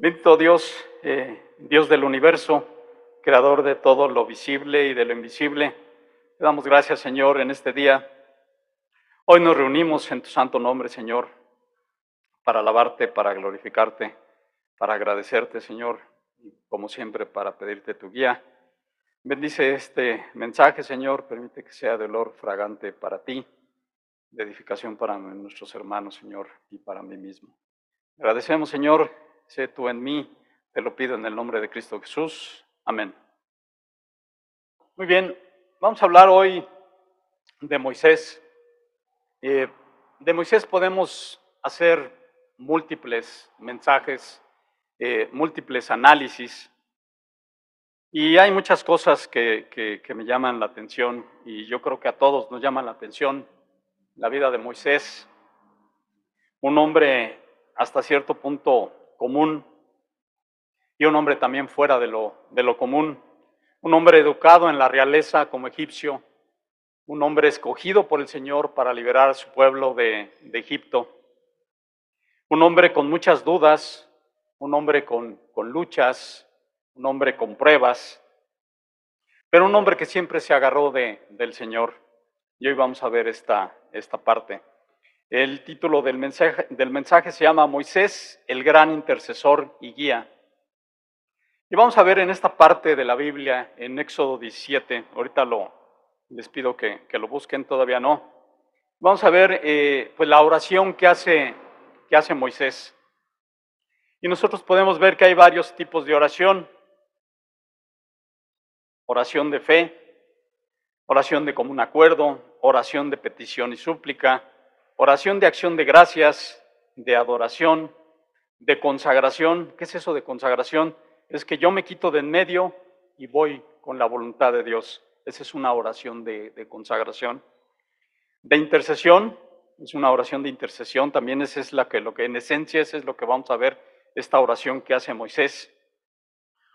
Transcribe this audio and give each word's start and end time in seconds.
Bendito 0.00 0.36
Dios, 0.36 0.86
eh, 1.02 1.42
Dios 1.58 1.88
del 1.88 2.04
universo, 2.04 2.64
creador 3.20 3.64
de 3.64 3.74
todo 3.74 4.06
lo 4.06 4.26
visible 4.26 4.86
y 4.86 4.94
de 4.94 5.04
lo 5.04 5.12
invisible. 5.12 5.74
Te 6.38 6.44
damos 6.44 6.64
gracias, 6.64 7.00
Señor, 7.00 7.40
en 7.40 7.50
este 7.50 7.72
día. 7.72 8.08
Hoy 9.24 9.40
nos 9.40 9.56
reunimos 9.56 10.08
en 10.12 10.22
tu 10.22 10.28
santo 10.28 10.60
nombre, 10.60 10.88
Señor, 10.88 11.26
para 12.44 12.60
alabarte, 12.60 13.08
para 13.08 13.34
glorificarte, 13.34 14.14
para 14.78 14.94
agradecerte, 14.94 15.60
Señor, 15.60 15.98
y 16.44 16.52
como 16.68 16.88
siempre, 16.88 17.26
para 17.26 17.58
pedirte 17.58 17.94
tu 17.94 18.08
guía. 18.08 18.40
Bendice 19.24 19.74
este 19.74 20.26
mensaje, 20.34 20.84
Señor, 20.84 21.24
permite 21.24 21.64
que 21.64 21.72
sea 21.72 21.96
de 21.98 22.04
olor 22.04 22.34
fragante 22.40 22.92
para 22.92 23.24
ti, 23.24 23.44
de 24.30 24.44
edificación 24.44 24.96
para 24.96 25.18
nuestros 25.18 25.74
hermanos, 25.74 26.14
Señor, 26.14 26.46
y 26.70 26.78
para 26.78 27.02
mí 27.02 27.16
mismo. 27.16 27.52
Agradecemos, 28.16 28.68
Señor, 28.68 29.10
sé 29.48 29.66
tú 29.66 29.88
en 29.88 30.02
mí, 30.02 30.30
te 30.72 30.80
lo 30.80 30.94
pido 30.94 31.14
en 31.14 31.24
el 31.24 31.34
nombre 31.34 31.60
de 31.60 31.70
Cristo 31.70 32.00
Jesús. 32.00 32.64
Amén. 32.84 33.14
Muy 34.96 35.06
bien, 35.06 35.36
vamos 35.80 36.00
a 36.02 36.04
hablar 36.04 36.28
hoy 36.28 36.66
de 37.60 37.78
Moisés. 37.78 38.42
Eh, 39.40 39.68
de 40.20 40.32
Moisés 40.32 40.66
podemos 40.66 41.40
hacer 41.62 42.12
múltiples 42.58 43.50
mensajes, 43.58 44.42
eh, 44.98 45.28
múltiples 45.32 45.90
análisis. 45.90 46.70
Y 48.10 48.36
hay 48.36 48.50
muchas 48.50 48.84
cosas 48.84 49.28
que, 49.28 49.68
que, 49.70 50.14
me 50.14 50.24
llaman 50.24 50.60
la 50.60 50.66
atención 50.66 51.26
y 51.44 51.66
yo 51.66 51.82
creo 51.82 52.00
que 52.00 52.08
a 52.08 52.16
todos 52.16 52.50
nos 52.50 52.62
llaman 52.62 52.86
la 52.86 52.92
atención 52.92 53.46
la 54.16 54.28
vida 54.28 54.50
de 54.50 54.58
Moisés, 54.58 55.28
un 56.60 56.76
hombre 56.78 57.38
hasta 57.76 58.02
cierto 58.02 58.34
punto 58.34 58.97
común 59.18 59.66
y 60.96 61.04
un 61.04 61.14
hombre 61.14 61.36
también 61.36 61.68
fuera 61.68 61.98
de 61.98 62.06
lo, 62.06 62.34
de 62.50 62.62
lo 62.62 62.78
común, 62.78 63.22
un 63.82 63.92
hombre 63.92 64.18
educado 64.18 64.70
en 64.70 64.78
la 64.78 64.88
realeza 64.88 65.50
como 65.50 65.66
egipcio, 65.66 66.22
un 67.04 67.22
hombre 67.22 67.48
escogido 67.48 68.08
por 68.08 68.20
el 68.20 68.28
Señor 68.28 68.72
para 68.72 68.94
liberar 68.94 69.28
a 69.28 69.34
su 69.34 69.50
pueblo 69.50 69.92
de, 69.92 70.34
de 70.40 70.58
Egipto, 70.58 71.14
un 72.48 72.62
hombre 72.62 72.94
con 72.94 73.10
muchas 73.10 73.44
dudas, 73.44 74.08
un 74.58 74.72
hombre 74.72 75.04
con, 75.04 75.36
con 75.52 75.68
luchas, 75.68 76.48
un 76.94 77.04
hombre 77.06 77.36
con 77.36 77.56
pruebas, 77.56 78.22
pero 79.50 79.66
un 79.66 79.74
hombre 79.74 79.96
que 79.96 80.06
siempre 80.06 80.40
se 80.40 80.54
agarró 80.54 80.90
de, 80.90 81.26
del 81.30 81.52
Señor. 81.52 81.94
Y 82.58 82.68
hoy 82.68 82.74
vamos 82.74 83.02
a 83.02 83.08
ver 83.08 83.28
esta, 83.28 83.76
esta 83.92 84.18
parte. 84.18 84.62
El 85.30 85.62
título 85.62 86.00
del 86.00 86.16
mensaje, 86.16 86.66
del 86.70 86.88
mensaje 86.88 87.32
se 87.32 87.44
llama 87.44 87.66
Moisés, 87.66 88.42
el 88.46 88.64
gran 88.64 88.90
intercesor 88.92 89.76
y 89.78 89.92
guía. 89.92 90.26
Y 91.68 91.76
vamos 91.76 91.98
a 91.98 92.02
ver 92.02 92.18
en 92.20 92.30
esta 92.30 92.56
parte 92.56 92.96
de 92.96 93.04
la 93.04 93.14
Biblia, 93.14 93.74
en 93.76 93.98
Éxodo 93.98 94.38
17, 94.38 95.04
ahorita 95.14 95.44
lo, 95.44 95.70
les 96.30 96.48
pido 96.48 96.74
que, 96.74 97.06
que 97.08 97.18
lo 97.18 97.28
busquen, 97.28 97.66
todavía 97.66 98.00
no. 98.00 98.32
Vamos 99.00 99.22
a 99.22 99.28
ver 99.28 99.60
eh, 99.62 100.14
pues 100.16 100.30
la 100.30 100.40
oración 100.40 100.94
que 100.94 101.06
hace, 101.06 101.54
que 102.08 102.16
hace 102.16 102.32
Moisés. 102.34 102.96
Y 104.22 104.28
nosotros 104.28 104.62
podemos 104.62 104.98
ver 104.98 105.18
que 105.18 105.26
hay 105.26 105.34
varios 105.34 105.76
tipos 105.76 106.06
de 106.06 106.14
oración. 106.14 106.66
Oración 109.04 109.50
de 109.50 109.60
fe, 109.60 110.24
oración 111.04 111.44
de 111.44 111.54
común 111.54 111.80
acuerdo, 111.80 112.56
oración 112.62 113.10
de 113.10 113.18
petición 113.18 113.74
y 113.74 113.76
súplica, 113.76 114.42
Oración 115.00 115.38
de 115.38 115.46
acción 115.46 115.76
de 115.76 115.84
gracias, 115.84 116.60
de 116.96 117.14
adoración, 117.14 117.94
de 118.58 118.80
consagración. 118.80 119.72
¿Qué 119.78 119.84
es 119.84 119.94
eso 119.94 120.12
de 120.12 120.24
consagración? 120.24 120.96
Es 121.28 121.44
que 121.44 121.56
yo 121.56 121.70
me 121.70 121.84
quito 121.84 122.10
de 122.10 122.18
en 122.18 122.28
medio 122.28 122.74
y 123.16 123.28
voy 123.28 123.62
con 123.80 123.96
la 123.96 124.06
voluntad 124.06 124.52
de 124.52 124.64
Dios. 124.64 125.00
Esa 125.24 125.44
es 125.44 125.54
una 125.54 125.72
oración 125.72 126.24
de, 126.24 126.66
consagración. 126.68 127.44
De 128.42 128.56
intercesión, 128.56 129.38
es 129.78 129.94
una 129.94 130.10
oración 130.10 130.42
de 130.42 130.48
intercesión. 130.48 131.12
También 131.12 131.42
esa 131.42 131.60
es 131.60 131.72
la 131.72 131.88
que, 131.88 132.00
lo 132.00 132.12
que 132.12 132.24
en 132.24 132.34
esencia, 132.34 132.80
es 132.80 133.04
lo 133.04 133.16
que 133.16 133.24
vamos 133.24 133.48
a 133.52 133.56
ver, 133.56 133.78
esta 134.16 134.40
oración 134.40 134.80
que 134.80 134.94
hace 134.94 135.14
Moisés. 135.14 135.72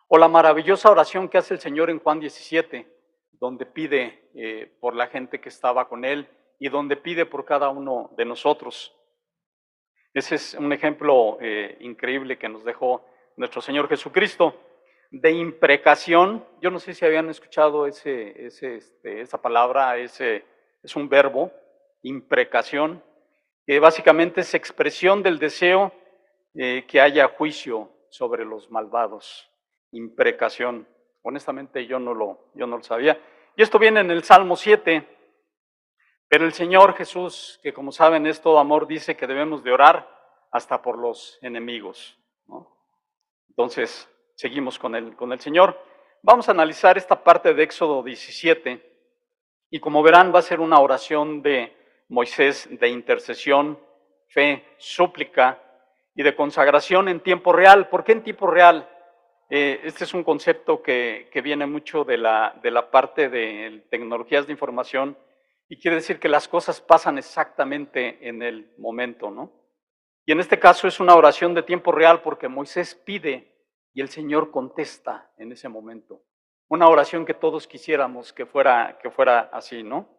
O 0.07 0.17
la 0.17 0.29
maravillosa 0.29 0.89
oración 0.89 1.27
que 1.27 1.39
hace 1.39 1.55
el 1.55 1.59
Señor 1.59 1.89
en 1.89 1.99
Juan 1.99 2.21
17, 2.21 2.87
donde 3.33 3.65
pide 3.65 4.29
eh, 4.33 4.73
por 4.79 4.95
la 4.95 5.07
gente 5.07 5.41
que 5.41 5.49
estaba 5.49 5.89
con 5.89 6.05
él 6.05 6.25
y 6.63 6.69
donde 6.69 6.95
pide 6.95 7.25
por 7.25 7.43
cada 7.43 7.67
uno 7.67 8.09
de 8.15 8.23
nosotros. 8.23 8.95
Ese 10.13 10.35
es 10.35 10.53
un 10.53 10.71
ejemplo 10.71 11.37
eh, 11.41 11.75
increíble 11.81 12.37
que 12.37 12.47
nos 12.47 12.63
dejó 12.63 13.05
nuestro 13.35 13.59
Señor 13.59 13.89
Jesucristo 13.89 14.55
de 15.11 15.31
imprecación. 15.31 16.45
Yo 16.61 16.71
no 16.71 16.79
sé 16.79 16.93
si 16.93 17.03
habían 17.03 17.29
escuchado 17.29 17.85
ese, 17.85 18.45
este, 18.45 18.79
esa 19.19 19.41
palabra, 19.41 19.97
ese 19.97 20.45
es 20.81 20.95
un 20.95 21.09
verbo, 21.09 21.51
imprecación, 22.01 23.03
que 23.67 23.81
básicamente 23.81 24.39
es 24.39 24.53
expresión 24.53 25.21
del 25.21 25.39
deseo 25.39 25.91
eh, 26.55 26.85
que 26.87 27.01
haya 27.01 27.27
juicio 27.27 27.91
sobre 28.07 28.45
los 28.45 28.71
malvados. 28.71 29.51
Imprecación. 29.91 30.87
Honestamente 31.23 31.85
yo 31.85 31.99
no 31.99 32.13
lo, 32.13 32.39
yo 32.53 32.65
no 32.67 32.77
lo 32.77 32.83
sabía. 32.83 33.19
Y 33.57 33.63
esto 33.63 33.79
viene 33.79 33.99
en 33.99 34.11
el 34.11 34.23
Salmo 34.23 34.55
7, 34.55 35.09
pero 36.33 36.45
el 36.45 36.53
Señor 36.53 36.95
Jesús, 36.95 37.59
que 37.61 37.73
como 37.73 37.91
saben 37.91 38.25
es 38.25 38.41
todo 38.41 38.57
amor, 38.57 38.87
dice 38.87 39.15
que 39.15 39.27
debemos 39.27 39.63
de 39.63 39.71
orar 39.71 40.09
hasta 40.49 40.81
por 40.81 40.97
los 40.97 41.37
enemigos. 41.43 42.17
Entonces, 43.49 44.09
seguimos 44.33 44.79
con 44.79 44.95
el, 44.95 45.15
con 45.15 45.31
el 45.31 45.39
Señor. 45.39 45.79
Vamos 46.23 46.49
a 46.49 46.53
analizar 46.53 46.97
esta 46.97 47.23
parte 47.23 47.53
de 47.53 47.61
Éxodo 47.61 48.01
17 48.01 48.81
y 49.69 49.79
como 49.79 50.01
verán 50.01 50.33
va 50.33 50.39
a 50.39 50.41
ser 50.41 50.59
una 50.59 50.79
oración 50.79 51.43
de 51.43 51.71
Moisés 52.09 52.67
de 52.79 52.89
intercesión, 52.89 53.77
fe, 54.25 54.65
súplica 54.79 55.61
y 56.15 56.23
de 56.23 56.35
consagración 56.35 57.09
en 57.09 57.19
tiempo 57.19 57.53
real. 57.53 57.89
¿Por 57.89 58.03
qué 58.03 58.13
en 58.13 58.23
tiempo 58.23 58.47
real? 58.47 58.89
Eh, 59.51 59.81
este 59.83 60.05
es 60.05 60.15
un 60.15 60.23
concepto 60.23 60.81
que, 60.81 61.29
que 61.31 61.41
viene 61.41 61.67
mucho 61.67 62.03
de 62.03 62.17
la, 62.17 62.59
de 62.63 62.71
la 62.71 62.89
parte 62.89 63.29
de 63.29 63.85
tecnologías 63.91 64.47
de 64.47 64.53
información 64.53 65.15
y 65.73 65.77
quiere 65.77 65.95
decir 65.95 66.19
que 66.19 66.29
las 66.29 66.47
cosas 66.47 66.81
pasan 66.81 67.17
exactamente 67.17 68.29
en 68.29 68.43
el 68.43 68.75
momento, 68.77 69.31
¿no? 69.31 69.51
Y 70.23 70.31
en 70.31 70.39
este 70.39 70.59
caso 70.59 70.87
es 70.87 70.99
una 70.99 71.15
oración 71.15 71.55
de 71.55 71.63
tiempo 71.63 71.91
real 71.91 72.21
porque 72.21 72.47
Moisés 72.47 72.93
pide 72.93 73.57
y 73.91 74.01
el 74.01 74.09
Señor 74.09 74.51
contesta 74.51 75.31
en 75.35 75.51
ese 75.51 75.69
momento. 75.69 76.21
Una 76.67 76.87
oración 76.87 77.25
que 77.25 77.33
todos 77.33 77.65
quisiéramos 77.65 78.33
que 78.33 78.45
fuera, 78.45 78.99
que 79.01 79.09
fuera 79.09 79.49
así, 79.51 79.81
¿no? 79.81 80.15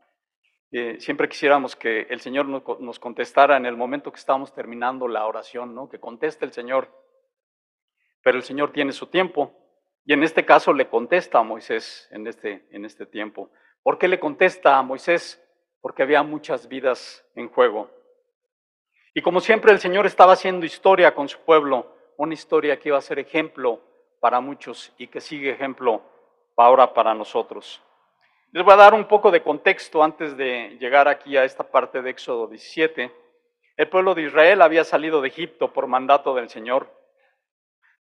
Eh, 0.72 0.96
siempre 0.98 1.28
quisiéramos 1.28 1.76
que 1.76 2.00
el 2.10 2.18
Señor 2.18 2.46
nos 2.46 2.98
contestara 2.98 3.56
en 3.56 3.64
el 3.64 3.76
momento 3.76 4.10
que 4.10 4.18
estamos 4.18 4.52
terminando 4.52 5.06
la 5.06 5.24
oración, 5.24 5.72
¿no? 5.72 5.88
Que 5.88 6.00
conteste 6.00 6.44
el 6.44 6.52
Señor. 6.52 6.88
Pero 8.24 8.38
el 8.38 8.42
Señor 8.42 8.72
tiene 8.72 8.90
su 8.90 9.06
tiempo 9.06 9.54
y 10.04 10.14
en 10.14 10.24
este 10.24 10.44
caso 10.44 10.72
le 10.72 10.88
contesta 10.88 11.38
a 11.38 11.44
Moisés 11.44 12.08
en 12.10 12.26
este, 12.26 12.66
en 12.72 12.84
este 12.84 13.06
tiempo. 13.06 13.52
¿Por 13.84 13.98
qué 13.98 14.08
le 14.08 14.18
contesta 14.18 14.78
a 14.78 14.82
Moisés? 14.82 15.42
Porque 15.84 16.02
había 16.02 16.22
muchas 16.22 16.66
vidas 16.66 17.22
en 17.34 17.50
juego. 17.50 17.90
Y 19.12 19.20
como 19.20 19.40
siempre 19.40 19.70
el 19.70 19.80
Señor 19.80 20.06
estaba 20.06 20.32
haciendo 20.32 20.64
historia 20.64 21.14
con 21.14 21.28
su 21.28 21.38
pueblo, 21.40 21.94
una 22.16 22.32
historia 22.32 22.80
que 22.80 22.88
iba 22.88 22.96
a 22.96 23.02
ser 23.02 23.18
ejemplo 23.18 23.82
para 24.18 24.40
muchos 24.40 24.94
y 24.96 25.08
que 25.08 25.20
sigue 25.20 25.50
ejemplo 25.50 26.00
ahora 26.56 26.94
para 26.94 27.12
nosotros. 27.12 27.82
Les 28.50 28.64
voy 28.64 28.72
a 28.72 28.78
dar 28.78 28.94
un 28.94 29.04
poco 29.06 29.30
de 29.30 29.42
contexto 29.42 30.02
antes 30.02 30.38
de 30.38 30.78
llegar 30.80 31.06
aquí 31.06 31.36
a 31.36 31.44
esta 31.44 31.64
parte 31.64 32.00
de 32.00 32.08
Éxodo 32.08 32.46
17. 32.46 33.12
El 33.76 33.88
pueblo 33.90 34.14
de 34.14 34.22
Israel 34.22 34.62
había 34.62 34.84
salido 34.84 35.20
de 35.20 35.28
Egipto 35.28 35.74
por 35.74 35.86
mandato 35.86 36.34
del 36.34 36.48
Señor. 36.48 36.88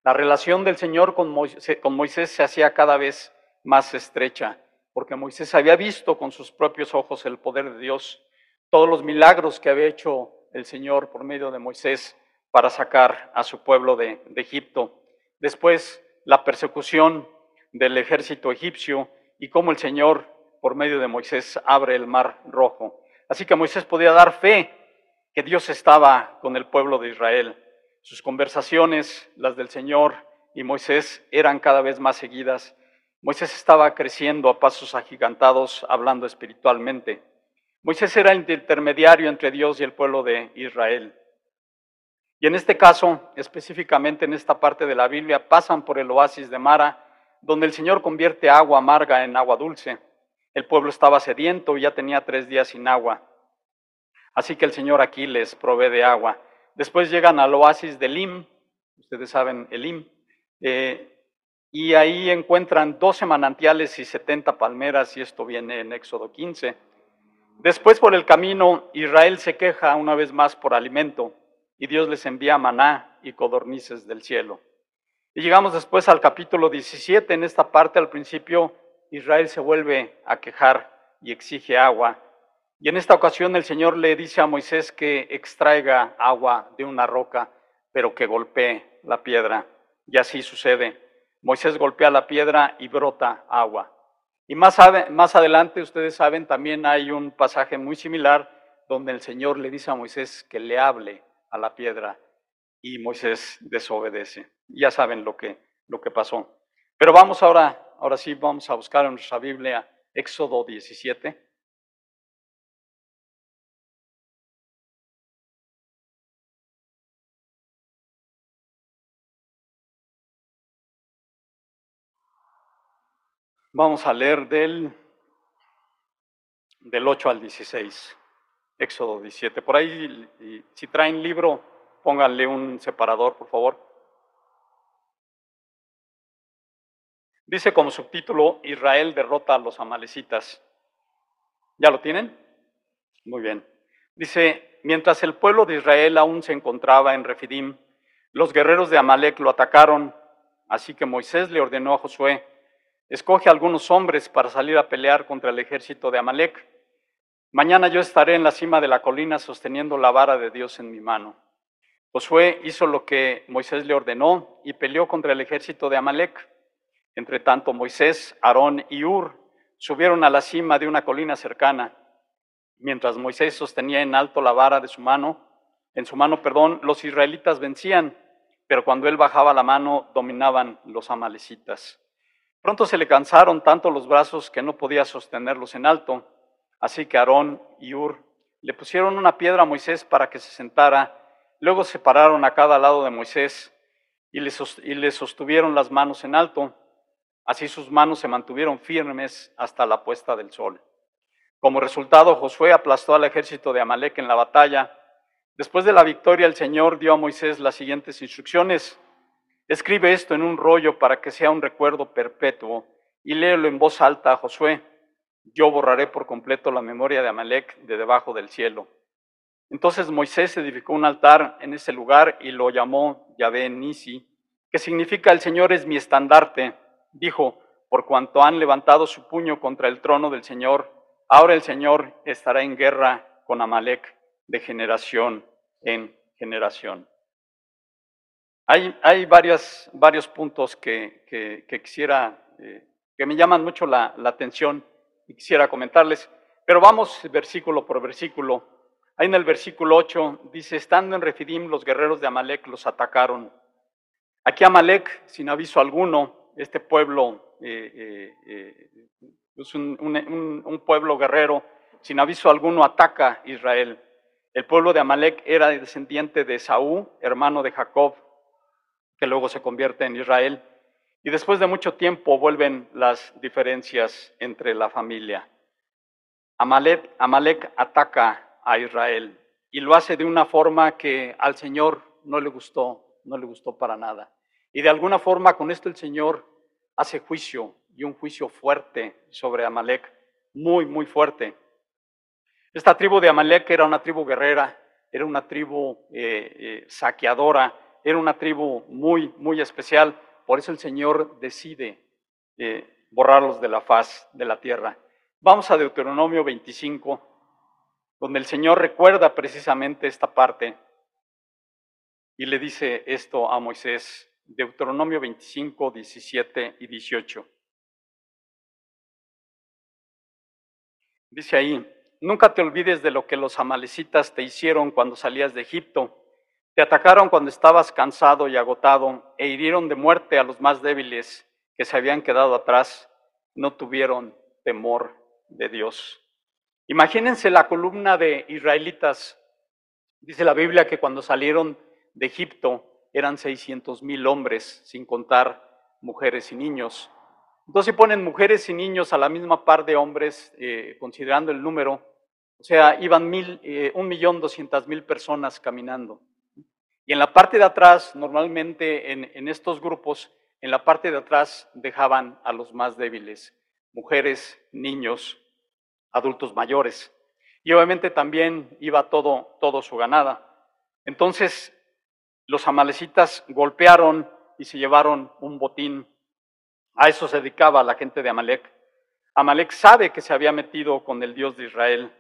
La 0.06 0.14
relación 0.14 0.64
del 0.64 0.78
Señor 0.78 1.16
con 1.16 1.28
Moisés, 1.30 2.32
se 2.32 2.44
hacía 2.44 2.74
cada 2.74 2.96
vez 2.96 3.36
más 3.66 3.94
estrecha 3.94 4.63
porque 4.94 5.16
Moisés 5.16 5.54
había 5.56 5.76
visto 5.76 6.18
con 6.18 6.32
sus 6.32 6.52
propios 6.52 6.94
ojos 6.94 7.26
el 7.26 7.40
poder 7.40 7.74
de 7.74 7.80
Dios, 7.80 8.24
todos 8.70 8.88
los 8.88 9.04
milagros 9.04 9.60
que 9.60 9.70
había 9.70 9.88
hecho 9.88 10.32
el 10.54 10.66
Señor 10.66 11.10
por 11.10 11.24
medio 11.24 11.52
de 11.52 11.60
Moisés 11.60 12.16
para 12.52 12.70
sacar 12.70 13.32
a 13.34 13.44
su 13.44 13.64
pueblo 13.64 13.96
de, 13.96 14.22
Egipto. 14.36 15.02
Después, 15.40 16.02
la 16.26 16.44
persecución 16.44 17.28
del 17.72 17.98
ejército 17.98 18.52
egipcio 18.52 19.10
y 19.40 19.50
cómo 19.50 19.72
el 19.72 19.78
Señor, 19.78 20.28
por 20.62 20.76
medio 20.76 21.00
de 21.00 21.08
Moisés, 21.08 21.60
abre 21.66 21.96
el 21.96 22.06
mar 22.06 22.40
rojo. 22.46 23.02
Así 23.28 23.46
que 23.46 23.56
Moisés 23.56 23.86
podía 23.86 24.12
dar 24.12 24.34
fe 24.34 24.70
que 25.34 25.42
Dios 25.42 25.68
estaba 25.70 26.38
con 26.42 26.56
el 26.56 26.68
pueblo 26.68 27.00
de 27.00 27.10
Israel. 27.10 27.58
Sus 28.02 28.22
conversaciones, 28.22 29.32
las 29.36 29.56
del 29.56 29.70
Señor 29.70 30.16
y 30.54 30.64
Moisés, 30.64 31.26
eran 31.32 31.60
cada 31.60 31.82
vez 31.82 32.00
más 32.00 32.18
seguidas 32.18 32.76
Moisés 33.24 33.56
estaba 33.56 33.96
creciendo 33.96 34.50
a 34.50 34.60
pasos 34.60 34.94
agigantados, 34.94 35.86
hablando 35.88 36.26
espiritualmente. 36.26 37.24
Moisés 37.82 38.18
era 38.18 38.34
el 38.34 38.40
intermediario 38.50 39.30
entre 39.30 39.50
Dios 39.50 39.80
y 39.80 39.86
el 39.86 39.94
pueblo 39.94 40.24
de 40.24 40.52
Israel. 40.56 41.16
Y 42.42 42.48
en 42.48 42.56
este 42.56 42.76
caso, 42.76 43.32
específicamente 43.38 44.26
en 44.26 44.34
esta 44.34 44.60
parte 44.60 44.86
de 44.86 44.96
la 44.96 45.08
Biblia, 45.08 45.48
pasan 45.48 45.86
por 45.86 46.00
el 46.00 46.12
oasis 46.12 46.50
de 46.50 46.60
Mara, 46.60 47.02
donde 47.42 47.66
el 47.66 47.72
Señor 47.72 48.02
convierte 48.02 48.50
agua 48.50 48.80
amarga 48.80 49.24
en 49.24 49.38
agua 49.38 49.56
dulce. 49.56 49.98
El 50.54 50.68
pueblo 50.68 50.90
estaba 50.90 51.22
sediento 51.22 51.78
y 51.78 51.82
ya 51.84 51.96
tenía 51.96 52.26
tres 52.26 52.50
días 52.50 52.68
sin 52.68 52.90
agua. 52.90 53.22
Así 54.34 54.58
que 54.58 54.66
el 54.66 54.74
Señor 54.74 55.02
aquí 55.02 55.28
les 55.28 55.56
provee 55.56 55.90
de 55.90 56.04
agua. 56.04 56.38
Después 56.76 57.10
llegan 57.10 57.40
al 57.40 57.54
oasis 57.54 57.98
de 57.98 58.10
Lim, 58.10 58.46
ustedes 58.98 59.30
saben 59.30 59.66
el 59.72 59.82
Lim, 59.82 60.10
eh, 60.60 61.23
y 61.76 61.96
ahí 61.96 62.30
encuentran 62.30 63.00
12 63.00 63.26
manantiales 63.26 63.98
y 63.98 64.06
70 64.06 64.60
palmeras, 64.60 65.18
y 65.18 65.22
esto 65.22 65.44
viene 65.44 65.80
en 65.80 65.92
Éxodo 65.92 66.32
15. 66.32 66.78
Después 67.58 68.00
por 68.00 68.14
el 68.14 68.26
camino, 68.26 68.92
Israel 68.94 69.40
se 69.40 69.58
queja 69.58 69.96
una 69.96 70.14
vez 70.14 70.32
más 70.32 70.56
por 70.56 70.76
alimento, 70.76 71.34
y 71.80 71.88
Dios 71.88 72.08
les 72.08 72.28
envía 72.28 72.60
maná 72.60 73.18
y 73.24 73.34
codornices 73.34 74.06
del 74.06 74.22
cielo. 74.22 74.62
Y 75.34 75.42
llegamos 75.42 75.74
después 75.74 76.08
al 76.08 76.22
capítulo 76.22 76.70
17, 76.70 77.34
en 77.34 77.44
esta 77.44 77.72
parte 77.72 77.98
al 77.98 78.12
principio 78.12 78.76
Israel 79.10 79.50
se 79.50 79.60
vuelve 79.60 80.20
a 80.26 80.40
quejar 80.40 81.18
y 81.24 81.32
exige 81.32 81.80
agua. 81.80 82.20
Y 82.80 82.90
en 82.90 82.98
esta 82.98 83.16
ocasión 83.16 83.56
el 83.56 83.64
Señor 83.64 83.98
le 83.98 84.16
dice 84.16 84.42
a 84.42 84.46
Moisés 84.46 84.92
que 84.92 85.28
extraiga 85.32 86.14
agua 86.20 86.70
de 86.78 86.86
una 86.86 87.08
roca, 87.08 87.50
pero 87.92 88.14
que 88.14 88.28
golpee 88.28 89.00
la 89.02 89.24
piedra. 89.24 89.66
Y 90.06 90.20
así 90.20 90.44
sucede. 90.44 91.03
Moisés 91.44 91.78
golpea 91.78 92.10
la 92.10 92.26
piedra 92.26 92.78
y 92.80 92.88
brota 92.88 93.46
agua. 93.50 93.92
Y 94.48 94.56
más, 94.56 94.80
adelante, 94.80 95.82
ustedes 95.82 96.16
saben, 96.16 96.48
también 96.48 96.86
hay 96.86 97.12
un 97.12 97.32
pasaje 97.32 97.78
muy 97.78 97.98
similar 97.98 98.50
donde 98.88 99.12
el 99.12 99.20
Señor 99.20 99.60
le 99.60 99.70
dice 99.70 99.92
a 99.92 99.96
Moisés 99.96 100.44
que 100.50 100.60
le 100.60 100.80
hable 100.80 101.22
a 101.52 101.58
la 101.58 101.76
piedra 101.76 102.18
y 102.82 102.98
Moisés 103.00 103.58
desobedece. 103.62 104.52
Ya 104.70 104.90
saben 104.90 105.26
lo 105.26 105.36
que, 105.36 105.58
lo 105.88 106.00
que 106.00 106.12
pasó. 106.12 106.50
Pero 106.98 107.12
vamos 107.12 107.44
ahora, 107.44 107.88
ahora 108.00 108.16
sí, 108.16 108.34
vamos 108.36 108.70
a 108.70 108.76
buscar 108.76 109.06
en 109.06 109.12
nuestra 109.12 109.40
Biblia 109.40 109.86
Éxodo 110.14 110.64
17. 110.64 111.53
Vamos 123.76 124.06
a 124.06 124.14
leer 124.14 124.48
del, 124.48 124.94
del 126.80 127.08
8 127.08 127.28
al 127.28 127.42
16, 127.42 128.18
Éxodo 128.78 129.20
17. 129.20 129.64
Por 129.64 129.76
ahí, 129.76 130.30
si 130.76 130.86
traen 130.86 131.24
libro, 131.24 132.00
pónganle 132.04 132.46
un 132.46 132.80
separador, 132.80 133.36
por 133.36 133.48
favor. 133.48 133.84
Dice 137.48 137.74
como 137.74 137.90
subtítulo, 137.90 138.60
Israel 138.62 139.16
derrota 139.16 139.56
a 139.56 139.58
los 139.58 139.80
amalecitas. 139.80 140.62
¿Ya 141.80 141.90
lo 141.90 142.00
tienen? 142.00 142.38
Muy 143.26 143.42
bien. 143.42 143.68
Dice, 144.14 144.82
mientras 144.84 145.24
el 145.24 145.34
pueblo 145.34 145.66
de 145.66 145.78
Israel 145.78 146.20
aún 146.20 146.44
se 146.44 146.54
encontraba 146.54 147.16
en 147.16 147.24
Refidim, 147.24 147.76
los 148.34 148.54
guerreros 148.54 148.92
de 148.92 149.00
Amalek 149.00 149.40
lo 149.40 149.50
atacaron, 149.50 150.16
así 150.68 150.94
que 150.94 151.08
Moisés 151.08 151.50
le 151.50 151.60
ordenó 151.60 151.96
a 151.96 151.98
Josué, 151.98 152.53
Escoge 153.14 153.48
algunos 153.48 153.92
hombres 153.92 154.28
para 154.28 154.50
salir 154.50 154.76
a 154.76 154.90
pelear 154.90 155.28
contra 155.28 155.52
el 155.52 155.60
ejército 155.60 156.10
de 156.10 156.18
Amalek. 156.18 156.68
Mañana 157.52 157.88
yo 157.88 158.00
estaré 158.00 158.34
en 158.34 158.42
la 158.42 158.50
cima 158.50 158.82
de 158.82 158.88
la 158.88 159.04
colina 159.04 159.38
sosteniendo 159.38 160.00
la 160.00 160.10
vara 160.10 160.40
de 160.40 160.50
Dios 160.50 160.80
en 160.80 160.90
mi 160.90 161.00
mano. 161.00 161.36
Josué 162.12 162.60
hizo 162.64 162.88
lo 162.88 163.06
que 163.06 163.46
Moisés 163.50 163.86
le 163.86 163.94
ordenó 163.94 164.60
y 164.64 164.74
peleó 164.74 165.08
contra 165.08 165.32
el 165.32 165.42
ejército 165.42 165.90
de 165.90 165.98
Amalek. 165.98 166.50
Entre 167.14 167.40
tanto, 167.40 167.72
Moisés, 167.72 168.36
Aarón 168.42 168.84
y 168.90 169.04
Ur 169.04 169.38
subieron 169.78 170.24
a 170.24 170.32
la 170.32 170.42
cima 170.42 170.80
de 170.80 170.88
una 170.88 171.06
colina 171.06 171.36
cercana. 171.36 171.96
Mientras 172.80 173.16
Moisés 173.16 173.54
sostenía 173.54 174.02
en 174.02 174.16
alto 174.16 174.42
la 174.42 174.54
vara 174.54 174.80
de 174.80 174.88
su 174.88 175.02
mano, 175.02 175.40
en 175.94 176.08
su 176.08 176.16
mano, 176.16 176.42
perdón, 176.42 176.80
los 176.82 177.06
israelitas 177.06 177.60
vencían, 177.60 178.18
pero 178.66 178.84
cuando 178.84 179.08
él 179.08 179.18
bajaba 179.18 179.54
la 179.54 179.62
mano 179.62 180.10
dominaban 180.16 180.80
los 180.86 181.12
amalecitas. 181.12 182.03
Pronto 182.64 182.86
se 182.86 182.98
le 182.98 183.08
cansaron 183.10 183.62
tanto 183.62 183.92
los 183.92 184.08
brazos 184.08 184.50
que 184.50 184.62
no 184.62 184.78
podía 184.78 185.04
sostenerlos 185.04 185.76
en 185.76 185.86
alto, 185.86 186.26
así 186.80 187.06
que 187.06 187.18
Aarón 187.18 187.62
y 187.78 187.94
Ur 187.94 188.24
le 188.62 188.74
pusieron 188.74 189.18
una 189.18 189.38
piedra 189.38 189.64
a 189.64 189.66
Moisés 189.66 190.06
para 190.06 190.30
que 190.30 190.40
se 190.40 190.50
sentara, 190.50 191.14
luego 191.60 191.84
se 191.84 192.00
pararon 192.00 192.46
a 192.46 192.54
cada 192.54 192.80
lado 192.80 193.04
de 193.04 193.10
Moisés 193.10 193.78
y 194.32 194.40
le, 194.40 195.12
sostuvieron 195.12 195.76
las 195.76 195.92
manos 195.92 196.24
en 196.24 196.36
alto, 196.36 196.74
así 197.44 197.68
sus 197.68 197.92
manos 197.92 198.20
se 198.20 198.30
mantuvieron 198.30 198.80
firmes 198.80 199.54
hasta 199.58 199.86
la 199.86 200.06
puesta 200.06 200.38
del 200.38 200.50
sol. 200.50 200.82
Como 201.60 201.82
resultado, 201.82 202.36
Josué 202.38 202.72
aplastó 202.72 203.14
al 203.14 203.26
ejército 203.26 203.74
de 203.74 203.82
Amalek 203.82 204.18
en 204.20 204.30
la 204.30 204.36
batalla. 204.36 204.98
Después 205.58 205.84
de 205.84 205.92
la 205.92 206.04
victoria, 206.04 206.48
el 206.48 206.56
Señor 206.56 206.98
dio 206.98 207.12
a 207.12 207.18
Moisés 207.18 207.60
las 207.60 207.76
siguientes 207.76 208.22
instrucciones. 208.22 208.98
Escribe 209.68 210.12
esto 210.12 210.36
en 210.36 210.42
un 210.42 210.58
rollo 210.58 211.00
para 211.00 211.22
que 211.22 211.32
sea 211.32 211.50
un 211.50 211.62
recuerdo 211.62 212.14
perpetuo 212.14 212.86
y 213.24 213.34
léelo 213.34 213.68
en 213.68 213.80
voz 213.80 214.02
alta 214.02 214.34
a 214.34 214.38
Josué. 214.38 214.82
Yo 215.54 215.72
borraré 215.72 216.08
por 216.08 216.26
completo 216.26 216.72
la 216.72 216.82
memoria 216.82 217.22
de 217.22 217.30
Amalek 217.30 217.78
de 217.84 217.98
debajo 217.98 218.34
del 218.34 218.50
cielo. 218.50 218.88
Entonces 219.70 220.12
Moisés 220.12 220.56
edificó 220.58 220.94
un 220.94 221.06
altar 221.06 221.58
en 221.62 221.74
ese 221.74 221.94
lugar 221.94 222.38
y 222.42 222.52
lo 222.52 222.70
llamó 222.70 223.36
Yahvé 223.38 223.70
Nisi, 223.70 224.30
que 224.70 224.78
significa 224.78 225.32
el 225.32 225.40
Señor 225.40 225.72
es 225.72 225.86
mi 225.86 225.96
estandarte. 225.96 226.76
Dijo, 227.14 227.60
por 227.90 228.06
cuanto 228.06 228.44
han 228.44 228.60
levantado 228.60 229.08
su 229.08 229.28
puño 229.28 229.60
contra 229.60 229.88
el 229.88 230.02
trono 230.02 230.30
del 230.30 230.44
Señor, 230.44 230.92
ahora 231.30 231.54
el 231.54 231.62
Señor 231.62 232.22
estará 232.26 232.64
en 232.64 232.76
guerra 232.76 233.28
con 233.46 233.62
Amalek 233.62 234.16
de 234.48 234.60
generación 234.60 235.46
en 235.82 236.16
generación. 236.38 237.08
Hay, 238.66 238.98
hay 239.04 239.26
varios 239.26 240.28
puntos 240.34 240.78
que, 240.78 241.26
quisiera, 241.84 242.46
eh, 242.60 242.88
que 243.18 243.26
me 243.26 243.36
llaman 243.36 243.64
mucho 243.64 243.86
la, 243.86 244.16
atención 244.24 244.86
y 245.28 245.36
quisiera 245.36 245.68
comentarles, 245.68 246.30
pero 246.66 246.80
vamos 246.80 247.20
versículo 247.30 247.86
por 247.86 248.02
versículo. 248.02 248.66
Ahí 249.18 249.28
en 249.28 249.36
el 249.36 249.44
versículo 249.44 249.98
8 249.98 250.50
dice, 250.54 250.78
estando 250.78 251.16
en 251.16 251.22
Refidim, 251.22 251.68
los 251.68 251.84
guerreros 251.84 252.22
de 252.22 252.28
Amalek 252.28 252.66
los 252.68 252.88
atacaron. 252.88 253.52
Aquí 254.46 254.64
Amalek, 254.64 255.24
sin 255.26 255.50
aviso 255.50 255.82
alguno, 255.82 256.52
este 256.56 256.80
pueblo 256.80 257.58
eh, 257.62 258.34
eh, 258.48 258.90
es 259.58 259.76
un, 259.76 259.98
un, 260.66 260.80
pueblo 260.86 261.18
guerrero, 261.18 261.64
sin 262.02 262.20
aviso 262.20 262.50
alguno 262.50 262.84
ataca 262.84 263.42
Israel. 263.46 264.00
El 264.54 264.66
pueblo 264.66 264.94
de 264.94 265.02
Amalek 265.02 265.44
era 265.46 265.68
descendiente 265.68 266.46
de 266.46 266.60
Saúl, 266.60 267.10
hermano 267.22 267.62
de 267.62 267.72
Jacob, 267.72 268.16
luego 269.26 269.50
se 269.50 269.62
convierte 269.62 270.06
en 270.06 270.16
Israel. 270.16 270.62
Y 271.24 271.30
después 271.30 271.60
de 271.60 271.68
mucho 271.68 271.94
tiempo 271.94 272.38
vuelven 272.38 272.90
las 272.94 273.34
diferencias 273.42 274.34
entre 274.40 274.74
la 274.74 274.90
familia. 274.90 275.48
Amalek, 276.58 277.10
Amalek 277.18 277.72
ataca 277.78 278.60
a 278.64 278.78
Israel 278.78 279.40
y 279.72 279.80
lo 279.80 279.96
hace 279.96 280.18
de 280.18 280.26
una 280.26 280.46
forma 280.46 280.98
que 280.98 281.36
al 281.40 281.56
Señor 281.56 282.02
no 282.26 282.40
le 282.40 282.50
gustó, 282.50 283.20
no 283.26 283.38
le 283.38 283.46
gustó 283.46 283.78
para 283.78 283.98
nada. 283.98 284.32
Y 284.72 284.82
de 284.82 284.90
alguna 284.90 285.20
forma 285.20 285.56
con 285.56 285.72
esto 285.72 285.90
el 285.90 285.96
Señor 285.96 286.46
hace 286.96 287.20
juicio 287.20 287.76
y 287.96 288.04
un 288.04 288.14
juicio 288.14 288.50
fuerte 288.50 289.26
sobre 289.30 289.66
Amalek, 289.66 290.12
muy, 290.54 290.86
muy 290.86 291.06
fuerte. 291.06 291.56
Esta 292.74 292.96
tribu 292.96 293.20
de 293.20 293.30
Amalek 293.30 293.70
era 293.70 293.86
una 293.86 294.02
tribu 294.02 294.26
guerrera, 294.26 294.78
era 295.12 295.26
una 295.26 295.48
tribu 295.48 295.98
eh, 296.12 296.56
eh, 296.60 296.86
saqueadora, 296.88 297.74
era 298.04 298.18
una 298.18 298.38
tribu 298.38 298.84
muy, 298.88 299.34
muy 299.38 299.62
especial, 299.62 300.20
por 300.46 300.60
eso 300.60 300.72
el 300.72 300.78
Señor 300.78 301.40
decide 301.40 302.00
eh, 302.58 303.08
borrarlos 303.12 303.62
de 303.62 303.70
la 303.70 303.82
faz 303.82 304.30
de 304.34 304.46
la 304.46 304.60
tierra. 304.60 304.98
Vamos 305.40 305.72
a 305.72 305.78
Deuteronomio 305.78 306.44
25, 306.44 307.22
donde 308.20 308.40
el 308.40 308.46
Señor 308.46 308.80
recuerda 308.80 309.34
precisamente 309.34 310.08
esta 310.08 310.34
parte 310.34 310.78
y 312.38 312.46
le 312.46 312.60
dice 312.60 313.04
esto 313.06 313.50
a 313.52 313.60
Moisés, 313.60 314.30
Deuteronomio 314.46 315.20
25, 315.20 315.92
17 315.92 316.78
y 316.80 316.88
18. 316.88 317.48
Dice 321.30 321.58
ahí, 321.58 321.94
nunca 322.22 322.54
te 322.54 322.62
olvides 322.62 323.02
de 323.02 323.12
lo 323.12 323.26
que 323.26 323.38
los 323.38 323.60
amalecitas 323.60 324.34
te 324.34 324.44
hicieron 324.44 324.92
cuando 324.92 325.16
salías 325.16 325.54
de 325.54 325.62
Egipto 325.62 326.23
te 326.76 326.82
atacaron 326.82 327.30
cuando 327.30 327.50
estabas 327.50 327.92
cansado 327.92 328.48
y 328.48 328.58
agotado 328.58 329.36
e 329.38 329.48
hirieron 329.48 329.88
de 329.90 329.96
muerte 329.96 330.40
a 330.40 330.44
los 330.44 330.60
más 330.60 330.82
débiles 330.82 331.48
que 331.78 331.86
se 331.86 331.96
habían 331.96 332.22
quedado 332.22 332.56
atrás. 332.56 333.10
No 333.54 333.74
tuvieron 333.74 334.36
temor 334.64 335.16
de 335.50 335.70
Dios. 335.70 336.20
Imagínense 336.88 337.52
la 337.52 337.68
columna 337.68 338.18
de 338.18 338.46
israelitas. 338.50 339.40
Dice 340.20 340.44
la 340.44 340.54
Biblia 340.54 340.88
que 340.88 341.00
cuando 341.00 341.22
salieron 341.22 341.78
de 342.16 342.26
Egipto 342.26 342.84
eran 343.14 343.38
600 343.38 344.02
mil 344.02 344.26
hombres, 344.26 344.82
sin 344.86 345.06
contar 345.06 345.62
mujeres 346.02 346.52
y 346.52 346.56
niños. 346.56 347.12
Entonces, 347.68 347.94
si 347.94 347.98
ponen 347.98 348.24
mujeres 348.24 348.68
y 348.68 348.74
niños 348.74 349.14
a 349.14 349.18
la 349.18 349.30
misma 349.30 349.64
par 349.64 349.86
de 349.86 349.96
hombres, 349.96 350.54
eh, 350.58 350.98
considerando 351.00 351.52
el 351.52 351.62
número, 351.62 352.02
o 352.60 352.64
sea, 352.64 353.00
iban 353.00 353.30
mil, 353.30 353.60
eh, 353.64 353.92
un 353.94 354.08
millón 354.08 354.42
doscientas 354.42 354.88
mil 354.88 355.04
personas 355.04 355.60
caminando. 355.60 356.20
Y 357.06 357.14
en 357.14 357.20
la 357.20 357.34
parte 357.34 357.58
de 357.58 357.66
atrás, 357.66 358.16
normalmente 358.16 359.12
en, 359.12 359.48
estos 359.48 359.82
grupos, 359.82 360.32
en 360.62 360.72
la 360.72 360.86
parte 360.86 361.12
de 361.12 361.18
atrás 361.18 361.70
dejaban 361.74 362.40
a 362.44 362.54
los 362.54 362.74
más 362.74 362.98
débiles, 362.98 363.54
mujeres, 363.92 364.62
niños, 364.72 365.42
adultos 366.12 366.56
mayores. 366.56 367.14
Y 367.64 367.74
obviamente 367.74 368.10
también 368.10 368.78
iba 368.80 369.10
todo, 369.10 369.58
todo 369.60 369.82
su 369.82 369.98
ganada. 369.98 370.50
Entonces, 371.06 371.78
los 372.48 372.68
amalecitas 372.68 373.44
golpearon 373.50 374.30
y 374.58 374.66
se 374.66 374.78
llevaron 374.78 375.32
un 375.42 375.60
botín. 375.60 376.08
A 376.96 377.10
eso 377.10 377.28
se 377.28 377.42
dedicaba 377.42 377.84
la 377.84 377.96
gente 377.96 378.24
de 378.24 378.30
Amalek. 378.30 378.72
Amalek 379.36 379.72
sabe 379.72 380.12
que 380.12 380.22
se 380.22 380.34
había 380.34 380.52
metido 380.52 381.04
con 381.04 381.22
el 381.24 381.34
Dios 381.34 381.58
de 381.58 381.66
Israel. 381.66 382.14